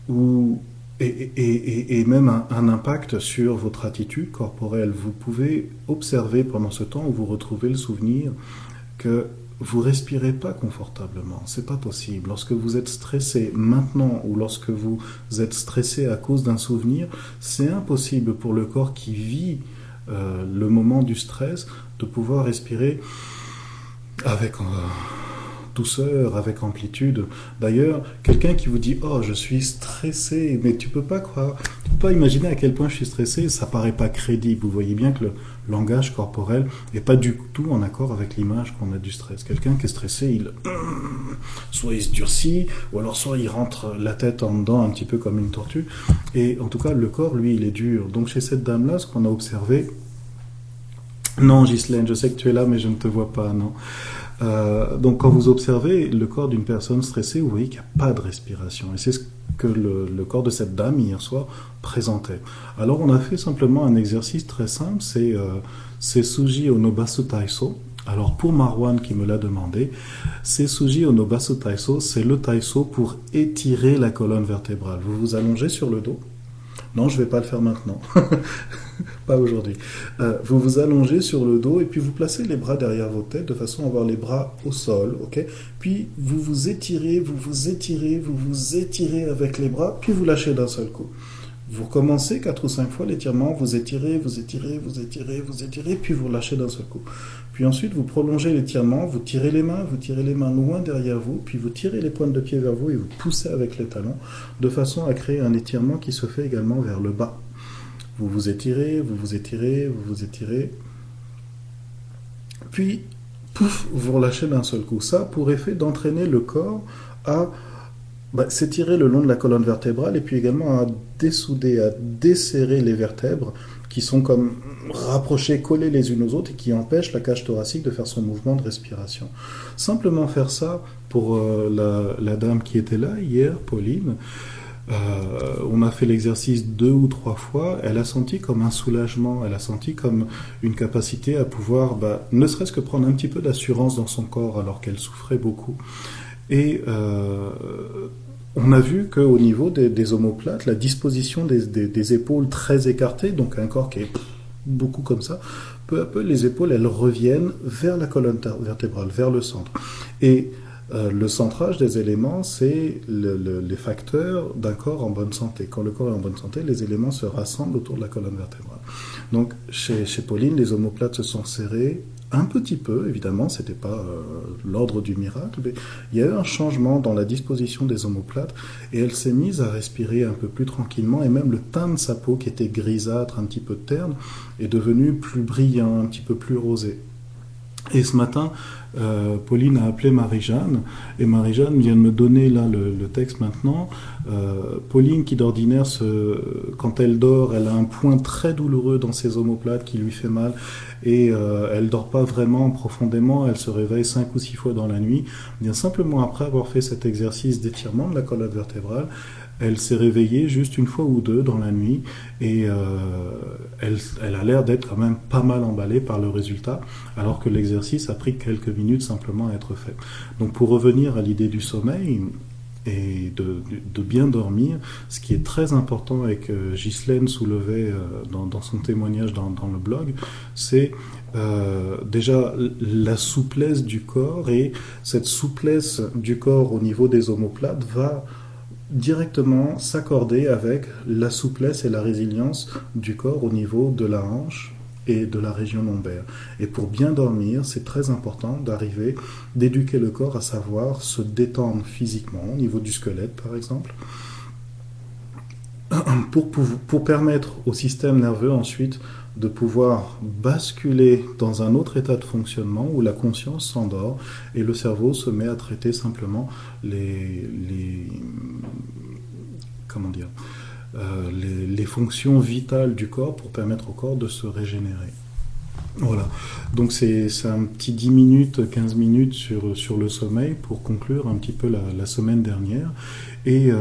ou, 0.09 0.62
et, 1.00 2.03
même 2.06 2.30
un, 2.30 2.45
un, 2.51 2.69
impact 2.69 3.19
sur 3.19 3.56
votre 3.56 3.86
attitude 3.86 4.31
corporelle, 4.31 4.92
vous 4.92 5.12
pouvez 5.12 5.69
observer 5.88 6.44
pendant 6.44 6.71
ce 6.71 6.83
temps 6.83 7.03
où 7.07 7.12
vous 7.12 7.25
retrouvez 7.25 7.69
le 7.69 7.75
souvenir 7.75 8.31
que 8.98 9.27
vous 9.62 9.80
respirez 9.80 10.33
pas 10.33 10.53
confortablement. 10.53 11.44
C'est 11.45 11.68
pas 11.68 11.77
possible. 11.77 12.30
Lorsque 12.30 12.51
vous 12.51 12.77
êtes 12.77 12.89
stressé 12.89 13.51
maintenant 13.53 14.21
ou 14.25 14.36
lorsque 14.36 14.71
vous 14.71 15.00
êtes 15.39 15.53
stressé 15.53 16.07
à 16.07 16.18
cause 16.18 16.44
d'un 16.44 16.57
souvenir, 16.57 17.07
c'est 17.39 17.69
impossible 17.69 18.33
pour 18.33 18.54
le 18.54 18.65
corps 18.65 18.95
qui 18.95 19.13
vit 19.13 19.59
euh, 20.09 20.44
le 20.51 20.68
moment 20.68 21.04
du 21.04 21.15
stress 21.15 21.68
de 22.00 22.06
pouvoir 22.06 22.45
respirer 22.45 23.00
avec 24.25 24.56
euh, 24.56 24.63
douceur, 25.75 26.38
avec 26.38 26.63
amplitude. 26.63 27.25
D'ailleurs, 27.59 28.03
quelqu'un 28.23 28.53
qui 28.53 28.69
vous 28.69 28.77
dit 28.77 28.97
Oh, 29.01 29.21
je 29.21 29.33
suis 29.33 29.62
stressé, 29.62 30.59
mais 30.63 30.75
tu 30.75 30.89
peux 30.89 31.01
pas 31.01 31.19
croire, 31.19 31.57
tu 31.83 31.91
peux 31.91 32.07
pas 32.07 32.12
imaginer 32.12 32.47
à 32.47 32.56
quel 32.56 32.73
point 32.73 32.89
je 32.89 32.95
suis 32.95 33.06
stressé, 33.06 33.50
ça 33.50 33.65
paraît 33.65 33.91
pas 33.91 34.09
crédible. 34.09 34.62
Vous 34.62 34.71
voyez 34.71 34.95
bien 34.95 35.12
que 35.12 35.25
le 35.25 35.33
langage 35.69 36.13
corporel 36.15 36.68
n'est 36.94 37.01
pas 37.01 37.15
du 37.15 37.38
tout 37.53 37.71
en 37.71 37.81
accord 37.81 38.12
avec 38.12 38.35
l'image 38.35 38.73
qu'on 38.77 38.94
a 38.94 38.97
du 38.97 39.12
stress. 39.12 39.44
Quelqu'un 39.44 39.75
qui 39.75 39.85
est 39.85 39.89
stressé, 39.89 40.27
il 40.27 40.51
soit 41.71 41.94
il 41.94 42.01
se 42.01 42.12
durcit, 42.12 42.68
ou 42.94 43.00
alors 43.00 43.15
soit 43.15 43.38
il 43.38 43.47
rentre 43.47 43.95
la 43.97 44.13
tête 44.13 44.44
en 44.44 44.53
dedans 44.57 44.83
un 44.83 44.89
petit 44.89 45.06
peu 45.06 45.18
comme 45.18 45.39
une 45.39 45.51
tortue. 45.51 45.85
Et 46.35 46.57
en 46.59 46.68
tout 46.68 46.79
cas, 46.79 46.94
le 46.94 47.07
corps, 47.07 47.35
lui, 47.35 47.56
il 47.56 47.63
est 47.63 47.71
dur. 47.71 48.07
Donc 48.07 48.27
chez 48.27 48.41
cette 48.41 48.63
dame-là, 48.63 49.00
ce 49.00 49.07
qu'on 49.07 49.25
a 49.25 49.29
observé, 49.29 49.88
non, 51.39 51.63
Ghislaine, 51.63 52.07
je 52.07 52.13
sais 52.13 52.29
que 52.29 52.35
tu 52.35 52.50
es 52.50 52.53
là, 52.53 52.65
mais 52.65 52.77
je 52.77 52.88
ne 52.88 52.95
te 52.95 53.07
vois 53.07 53.31
pas, 53.31 53.53
non. 53.53 53.73
Euh, 54.41 54.97
donc 54.97 55.19
quand 55.19 55.30
vous 55.30 55.49
observez 55.49 56.07
le 56.07 56.27
corps 56.27 56.47
d'une 56.47 56.63
personne 56.63 57.01
stressée, 57.01 57.42
vous 57.42 57.49
voyez 57.49 57.68
qu'il 57.68 57.80
n'y 57.80 57.85
a 58.01 58.06
pas 58.06 58.13
de 58.13 58.21
respiration. 58.21 58.87
Et 58.94 58.97
c'est 58.97 59.11
ce 59.11 59.19
que 59.57 59.68
le, 59.68 60.25
corps 60.25 60.44
de 60.44 60.49
cette 60.49 60.75
dame 60.75 60.99
hier 60.99 61.21
soir 61.21 61.47
présentait. 61.81 62.39
Alors 62.80 63.01
on 63.01 63.09
a 63.13 63.19
fait 63.19 63.37
simplement 63.37 63.85
un 63.85 63.95
exercice 63.95 64.47
très 64.47 64.68
simple, 64.68 65.01
c'est 65.01 65.33
euh, 65.33 65.59
Suji 65.99 66.69
Onobasu 66.69 67.23
Taiso. 67.25 67.77
Alors 68.07 68.35
pour 68.35 68.51
Marwan 68.51 68.99
qui 68.99 69.13
me 69.13 69.25
l'a 69.25 69.37
demandé, 69.37 69.92
c'est 70.42 70.68
Suji 70.68 71.06
Onobasu 71.06 71.59
Taiso, 71.59 71.99
c'est 71.99 72.23
le 72.23 72.39
Taiso 72.39 72.83
pour 72.83 73.18
étirer 73.33 73.97
la 73.97 74.09
colonne 74.09 74.44
vertébrale. 74.44 74.99
Vous 75.06 75.19
vous 75.19 75.35
allongez 75.35 75.69
sur 75.69 75.89
le 75.89 76.01
dos. 76.01 76.19
Non, 76.95 77.07
je 77.07 77.18
ne 77.18 77.23
vais 77.23 77.30
pas 77.30 77.37
le 77.37 77.45
faire 77.45 77.61
maintenant. 77.61 78.01
pas 79.25 79.37
aujourd'hui. 79.37 79.75
Euh, 80.19 80.37
vous 80.44 80.59
vous 80.59 80.80
allongez 80.80 81.21
sur 81.21 81.45
le 81.45 81.57
dos 81.57 81.80
et 81.80 81.85
puis 81.85 82.01
vous 82.01 82.11
placez 82.11 82.44
les 82.44 82.57
bras 82.57 82.75
derrière 82.75 83.09
vos 83.09 83.21
têtes 83.21 83.45
de 83.45 83.54
façon 83.54 83.83
à 83.83 83.87
avoir 83.87 84.04
les 84.04 84.18
bras 84.18 84.56
au 84.66 84.71
sol, 84.71 85.18
Puis 85.80 86.09
vous 86.18 86.40
vous 86.40 86.69
étirez, 86.69 87.19
vous 87.19 87.35
vous 87.37 87.69
étirez, 87.69 88.19
vous 88.19 88.35
vous 88.35 88.75
étirez 88.75 89.23
avec 89.23 89.57
les 89.57 89.69
bras, 89.69 89.97
puis 90.01 90.11
vous 90.11 90.25
lâchez 90.25 90.54
d'un 90.54 90.68
seul 90.68 90.87
coup. 90.87 91.09
Vous 91.71 91.85
recommencez 91.85 92.42
quatre 92.42 92.66
ou 92.66 92.68
cinq 92.68 92.90
fois 92.90 93.06
l'étirement, 93.06 93.54
vous 93.54 93.78
étirez, 93.78 94.18
vous 94.18 94.40
étirez, 94.40 94.78
vous 94.78 94.99
étirez, 94.99 95.40
vous 95.40 95.63
étirez, 95.63 95.95
puis 95.95 96.13
vous 96.13 96.28
lâchez 96.28 96.57
d'un 96.57 96.68
seul 96.68 96.85
coup. 96.85 96.99
Puis 97.54 97.66
ensuite, 97.66 97.94
vous 97.94 98.04
prolongez 98.04 98.54
l'étirement, 98.54 99.06
vous 99.06 99.19
tirez 99.19 99.51
les 99.51 99.63
mains, 99.63 99.85
vous 99.90 99.95
tirez 99.95 100.21
les 100.21 100.35
mains 100.35 100.51
loin 100.51 100.81
derrière 100.81 101.18
vous, 101.18 101.42
puis 101.45 101.57
vous 101.57 101.69
tirez 101.69 102.01
les 102.01 102.09
pointes 102.09 102.33
de 102.33 102.42
pied 102.42 102.59
vers 102.59 102.73
vous 102.73 102.90
et 102.90 102.97
vous 102.97 103.07
poussez 103.19 103.47
avec 103.47 103.78
les 103.78 103.85
talons, 103.85 104.18
de 104.59 104.68
façon 104.68 105.06
à 105.06 105.13
créer 105.13 105.40
un 105.40 105.54
étirement 105.54 105.97
qui 105.97 106.11
se 106.11 106.25
fait 106.25 106.45
également 106.45 106.81
vers 106.81 106.99
le 106.99 107.11
bas. 107.11 107.40
Vous 108.19 108.28
vous 108.28 108.49
étirez, 108.49 108.99
vous 108.99 109.16
vous 109.16 109.33
étirez, 109.33 109.87
vous 109.87 110.13
vous 110.13 110.23
étirez. 110.25 110.71
Puis, 112.71 113.04
pouf, 113.54 113.87
vous 113.94 114.11
relâchez 114.11 114.47
d'un 114.47 114.63
seul 114.63 114.81
coup. 114.81 114.99
Ça 114.99 115.19
pour 115.19 115.49
effet 115.51 115.73
d'entraîner 115.73 116.25
le 116.25 116.42
corps 116.42 116.83
à 117.23 117.49
bah, 118.33 118.50
s'étirer 118.50 118.97
le 118.97 119.07
long 119.07 119.21
de 119.21 119.28
la 119.28 119.35
colonne 119.35 119.64
vertébrale 119.64 120.16
et 120.16 120.21
puis 120.21 120.38
également 120.38 120.80
à 120.80 120.88
dessouder, 121.19 121.80
à 121.80 121.90
desserrer 122.00 122.81
les 122.81 122.94
vertèbres 122.94 123.54
qui 123.90 124.02
sont 124.02 124.21
comme 124.21 124.56
rapprochées, 124.90 125.61
collées 125.61 125.90
les 125.90 126.11
unes 126.11 126.23
aux 126.23 126.33
autres 126.33 126.52
et 126.52 126.54
qui 126.54 126.71
empêchent 126.71 127.11
la 127.11 127.19
cage 127.19 127.44
thoracique 127.44 127.83
de 127.83 127.92
faire 127.92 128.07
son 128.07 128.21
mouvement 128.21 128.56
de 128.56 128.64
respiration. 128.64 129.28
Simplement 129.76 130.28
faire 130.28 130.50
ça 130.50 130.81
pour 131.09 131.35
euh, 131.35 132.16
la, 132.19 132.35
dame 132.38 132.64
qui 132.64 132.78
était 132.78 132.97
là 132.97 133.19
hier, 133.19 133.57
Pauline, 133.57 134.16
on 135.71 135.81
a 135.83 135.92
fait 135.92 136.06
l'exercice 136.06 136.68
deux 136.68 136.92
ou 136.92 137.07
trois 137.07 137.35
fois. 137.35 137.80
Elle 137.83 137.97
a 137.97 138.04
senti 138.04 138.40
comme 138.40 138.61
un 138.61 138.71
soulagement. 138.71 139.45
Elle 139.45 139.54
a 139.54 139.59
senti 139.59 139.95
comme 139.95 140.26
une 140.64 140.76
capacité 140.76 141.38
à 141.38 141.45
pouvoir, 141.45 141.95
bah, 141.95 142.28
ne 142.31 142.45
serait-ce 142.47 142.71
que 142.71 142.81
prendre 142.81 143.07
un 143.07 143.11
petit 143.14 143.28
peu 143.28 143.42
d'assurance 143.42 143.95
dans 143.95 144.07
son 144.07 144.23
corps 144.23 144.59
alors 144.59 144.81
qu'elle 144.81 145.00
souffrait 145.00 145.38
beaucoup. 145.38 145.76
Et 146.50 146.81
on 148.56 148.71
a 148.71 148.80
vu 148.80 149.07
qu'au 149.07 149.40
niveau 149.40 149.69
des, 149.69 150.14
omoplates, 150.14 150.66
la 150.66 150.76
disposition 150.76 151.45
des, 151.45 152.14
épaules 152.14 152.50
très 152.50 152.88
écartées, 152.88 153.31
donc 153.31 153.57
un 153.57 153.68
corps 153.68 153.90
qui 153.90 154.00
est 154.00 154.12
beaucoup 154.66 155.02
comme 155.02 155.21
ça, 155.21 155.40
peu 155.88 156.02
à 156.02 156.06
peu 156.06 156.21
les 156.21 156.45
épaules 156.45 156.71
elles 156.71 156.88
reviennent 156.88 157.52
vers 157.64 157.98
la 157.98 158.07
colonne 158.07 158.40
vertébrale, 158.62 159.07
vers 159.10 159.31
le 159.31 159.42
centre. 159.42 159.71
Et 160.21 160.52
euh, 160.94 161.10
le 161.10 161.30
centrage 161.30 161.78
des 161.78 161.98
éléments, 161.98 162.44
c'est 162.44 163.00
les 163.07 163.76
facteurs 163.78 164.54
d'un 164.56 164.74
corps 164.74 165.06
en 165.06 165.10
bonne 165.10 165.31
santé. 165.31 165.68
Quand 165.69 165.83
le 165.83 165.92
corps 165.92 166.10
est 166.10 166.14
en 166.14 166.19
bonne 166.19 166.38
santé, 166.38 166.62
les 166.64 166.83
éléments 166.83 167.12
se 167.12 167.26
rassemblent 167.26 167.78
autour 167.78 167.95
de 167.95 168.02
la 168.02 168.10
colonne 168.10 168.36
vertébrale. 168.36 168.80
Donc 169.31 169.54
chez, 169.69 170.06
chez 170.06 170.21
Pauline, 170.21 170.57
les 170.57 170.74
omoplates 170.74 171.16
se 171.16 171.24
sont 171.24 171.45
serrées 171.45 172.04
un 172.31 172.45
petit 172.45 172.78
peu, 172.78 173.09
évidemment, 173.09 173.50
c'était 173.50 173.73
pas 173.73 174.00
euh, 174.00 174.21
l'ordre 174.66 175.02
du 175.02 175.16
miracle, 175.16 175.59
mais 175.64 175.73
il 176.11 176.19
y 176.19 176.23
a 176.23 176.28
eu 176.28 176.33
un 176.33 176.44
changement 176.44 177.00
dans 177.00 177.14
la 177.14 177.26
disposition 177.26 177.85
des 177.85 178.06
omoplates 178.06 178.54
et 178.94 179.00
elle 179.00 179.14
s'est 179.14 179.33
mise 179.33 179.61
à 179.61 179.69
respirer 179.69 180.23
un 180.23 180.33
peu 180.33 180.47
plus 180.47 180.66
tranquillement 180.66 181.23
et 181.23 181.30
même 181.30 181.52
le 181.52 181.59
teint 181.59 181.90
de 181.90 182.00
sa 182.00 182.16
peau 182.16 182.35
qui 182.35 182.50
était 182.50 182.68
grisâtre, 182.68 183.40
un 183.40 183.45
petit 183.45 183.59
peu 183.59 183.76
terne, 183.76 184.16
est 184.59 184.68
devenu 184.68 185.14
plus 185.14 185.42
brillant, 185.42 186.00
un 186.00 186.06
petit 186.06 186.21
peu 186.21 186.35
plus 186.35 186.57
rosé. 186.57 187.00
Et 187.94 188.04
ce 188.04 188.16
matin, 188.16 188.52
euh, 188.97 189.38
Pauline 189.38 189.78
a 189.78 189.85
appelé 189.85 190.11
Marie-Jeanne, 190.11 190.81
et 191.19 191.26
Marie-Jeanne 191.26 191.80
vient 191.80 191.95
de 191.95 192.02
me 192.02 192.11
donner 192.11 192.50
là 192.50 192.68
le, 192.68 193.07
texte 193.07 193.40
maintenant. 193.40 193.90
Euh, 194.30 194.78
Pauline, 194.90 195.23
qui 195.23 195.35
d'ordinaire, 195.35 195.85
quand 196.78 197.00
elle 197.00 197.19
dort, 197.19 197.56
elle 197.56 197.68
a 197.68 197.73
un 197.73 197.83
point 197.83 198.18
très 198.18 198.54
douloureux 198.54 199.00
dans 199.00 199.11
ses 199.11 199.38
omoplates 199.38 199.83
qui 199.83 199.97
lui 199.97 200.11
fait 200.11 200.30
mal, 200.30 200.54
et 201.04 201.31
euh, 201.31 201.73
elle 201.73 201.90
dort 201.90 202.09
pas 202.09 202.23
vraiment 202.23 202.69
profondément, 202.69 203.47
elle 203.47 203.57
se 203.57 203.69
réveille 203.69 204.06
cinq 204.06 204.35
ou 204.35 204.40
six 204.40 204.56
fois 204.56 204.73
dans 204.73 204.88
la 204.88 205.00
nuit. 205.00 205.26
Bien 205.59 205.73
simplement 205.73 206.21
après 206.21 206.45
avoir 206.45 206.68
fait 206.68 206.81
cet 206.81 207.06
exercice 207.06 207.61
d'étirement 207.61 208.09
de 208.09 208.16
la 208.16 208.21
colonne 208.21 208.52
vertébrale, 208.52 209.07
elle 209.61 209.77
s'est 209.77 209.95
réveillée 209.95 210.49
juste 210.49 210.77
une 210.77 210.87
fois 210.87 211.06
ou 211.06 211.21
deux 211.21 211.44
dans 211.44 211.57
la 211.57 211.71
nuit 211.71 212.01
et 212.39 212.65
euh, 212.68 212.75
elle, 213.80 214.35
a 214.35 214.44
l'air 214.44 214.63
d'être 214.63 214.89
quand 214.89 214.97
même 214.97 215.18
pas 215.30 215.44
mal 215.44 215.63
emballée 215.63 216.01
par 216.01 216.19
le 216.19 216.30
résultat, 216.30 216.81
alors 217.15 217.39
que 217.39 217.49
l'exercice 217.49 218.09
a 218.09 218.13
pris 218.13 218.35
quelques 218.35 218.69
minutes 218.69 219.01
simplement 219.01 219.47
à 219.47 219.53
être 219.53 219.75
fait. 219.75 219.95
Donc 220.39 220.53
pour 220.53 220.69
revenir 220.69 221.18
à 221.18 221.21
l'idée 221.21 221.47
du 221.47 221.61
sommeil, 221.61 222.21
et 222.85 223.31
de, 223.35 224.01
bien 224.01 224.27
dormir. 224.27 224.80
Ce 225.07 225.19
qui 225.19 225.35
est 225.35 225.44
très 225.44 225.73
important 225.73 226.27
et 226.27 226.37
que 226.37 226.73
Ghislaine 226.73 227.27
soulevait 227.27 227.91
euh, 227.91 228.23
dans, 228.31 228.61
son 228.61 228.77
témoignage 228.77 229.33
dans, 229.33 229.51
dans 229.51 229.68
le 229.68 229.77
blog, 229.77 230.13
c'est 230.56 230.91
euh, 231.35 231.97
déjà 232.03 232.53
la 232.80 233.18
souplesse 233.18 233.85
du 233.85 234.01
corps 234.01 234.49
et 234.49 234.71
cette 235.03 235.25
souplesse 235.25 236.01
du 236.15 236.39
corps 236.39 236.73
au 236.73 236.80
niveau 236.80 237.07
des 237.07 237.30
omoplates 237.30 237.85
va 237.94 238.25
directement 238.92 239.80
s'accorder 239.80 240.48
avec 240.48 240.86
la 241.07 241.30
souplesse 241.30 241.86
et 241.86 241.90
la 241.90 242.02
résilience 242.02 242.69
du 242.94 243.16
corps 243.16 243.44
au 243.44 243.50
niveau 243.50 243.92
de 243.92 244.06
la 244.06 244.24
hanche 244.24 244.76
et 245.07 245.26
de 245.26 245.40
la 245.40 245.52
région 245.52 245.81
lombaire. 245.81 246.24
Et 246.60 246.68
pour 246.68 246.88
bien 246.88 247.12
dormir, 247.12 247.66
c'est 247.66 247.83
très 247.83 248.10
important 248.10 248.57
d'arriver, 248.57 249.16
d'éduquer 249.56 249.98
le 249.98 250.10
corps 250.10 250.38
à 250.38 250.42
savoir 250.42 251.02
se 251.02 251.21
détendre 251.21 251.86
physiquement, 251.86 252.44
au 252.54 252.56
niveau 252.56 252.80
du 252.80 252.92
squelette 252.92 253.36
par 253.42 253.56
exemple, 253.56 253.94
pour, 256.31 256.50
pour, 256.52 257.04
permettre 257.04 257.56
au 257.66 257.74
système 257.74 258.19
nerveux 258.19 258.52
ensuite 258.52 259.00
de 259.38 259.47
pouvoir 259.47 260.19
basculer 260.21 261.26
dans 261.38 261.64
un 261.64 261.76
autre 261.76 261.97
état 261.97 262.18
de 262.18 262.23
fonctionnement 262.23 262.88
où 262.94 263.02
la 263.02 263.14
conscience 263.14 263.69
s'endort 263.69 264.18
et 264.56 264.64
le 264.64 264.73
cerveau 264.73 265.14
se 265.14 265.30
met 265.30 265.47
à 265.47 265.56
traiter 265.56 265.94
simplement 265.94 266.50
les, 266.83 267.50
les 267.69 268.07
comment 269.88 270.09
dire 270.09 270.28
euh, 270.95 271.31
les, 271.31 271.85
fonctions 271.85 272.40
vitales 272.40 272.95
du 272.95 273.07
corps 273.07 273.35
pour 273.35 273.50
permettre 273.50 273.90
au 273.90 273.94
corps 273.94 274.18
de 274.18 274.28
se 274.28 274.45
régénérer. 274.45 275.14
Voilà, 275.97 276.28
donc 276.73 276.92
c'est 276.92 277.28
un 277.45 277.64
petit 277.64 277.94
10 277.94 278.11
minutes, 278.11 278.69
15 278.69 278.95
minutes 278.95 279.33
sur, 279.33 279.76
sur 279.76 279.97
le 279.97 280.09
sommeil 280.09 280.56
pour 280.61 280.83
conclure 280.83 281.28
un 281.28 281.35
petit 281.35 281.54
peu 281.54 281.69
la, 281.69 282.06
semaine 282.06 282.42
dernière. 282.42 282.92
Et 283.45 283.71
euh, 283.71 283.80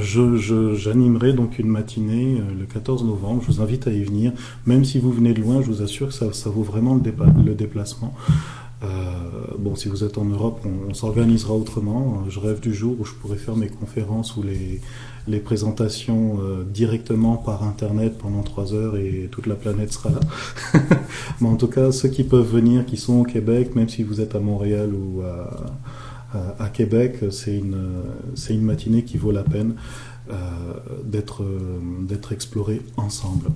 j'animerai 0.00 1.32
donc 1.32 1.58
une 1.58 1.68
matinée 1.68 2.40
euh, 2.40 2.54
le 2.58 2.66
14 2.66 3.04
novembre. 3.04 3.42
Je 3.46 3.52
vous 3.52 3.62
invite 3.62 3.86
à 3.86 3.92
y 3.92 4.02
venir. 4.02 4.32
Même 4.66 4.84
si 4.84 4.98
vous 4.98 5.12
venez 5.12 5.34
de 5.34 5.40
loin, 5.40 5.62
je 5.62 5.66
vous 5.66 5.82
assure 5.82 6.08
que 6.08 6.14
ça, 6.14 6.32
ça 6.32 6.50
vaut 6.50 6.62
vraiment 6.62 6.94
le, 6.94 7.02
le 7.44 7.54
déplacement. 7.54 8.14
Euh, 8.82 8.86
bon, 9.58 9.74
si 9.76 9.88
vous 9.88 10.04
êtes 10.04 10.18
en 10.18 10.24
Europe, 10.24 10.60
on, 10.64 10.92
s'organisera 10.94 11.54
autrement. 11.54 12.24
Je 12.28 12.38
rêve 12.38 12.60
du 12.60 12.74
jour 12.74 12.96
où 13.00 13.04
je 13.04 13.12
pourrais 13.14 13.36
faire 13.36 13.56
mes 13.56 13.68
conférences 13.68 14.36
ou 14.36 14.42
les, 14.42 14.80
les 15.26 15.38
présentations 15.38 16.38
euh, 16.40 16.64
directement 16.64 17.36
par 17.36 17.62
Internet 17.62 18.18
pendant 18.18 18.42
trois 18.42 18.74
heures 18.74 18.96
et 18.96 19.28
toute 19.30 19.46
la 19.46 19.54
planète 19.54 19.92
sera 19.92 20.10
là. 20.10 20.80
Mais 21.40 21.48
en 21.48 21.56
tout 21.56 21.68
cas, 21.68 21.92
ceux 21.92 22.08
qui 22.08 22.24
peuvent 22.24 22.50
venir, 22.50 22.84
qui 22.84 22.96
sont 22.96 23.20
au 23.20 23.24
Québec, 23.24 23.74
même 23.74 23.88
si 23.88 24.02
vous 24.02 24.20
êtes 24.20 24.34
à 24.34 24.40
Montréal 24.40 24.90
ou 24.92 25.22
à, 25.22 25.66
à, 26.58 26.68
Québec, 26.68 27.18
c'est 27.30 27.56
une, 27.56 27.76
une 28.50 28.62
matinée 28.62 29.04
qui 29.04 29.16
vaut 29.16 29.30
la 29.30 29.42
peine 29.42 29.74
euh, 30.30 30.34
d'être, 31.04 31.44
d'être 32.02 32.32
explorée 32.32 32.82
ensemble. 32.96 33.50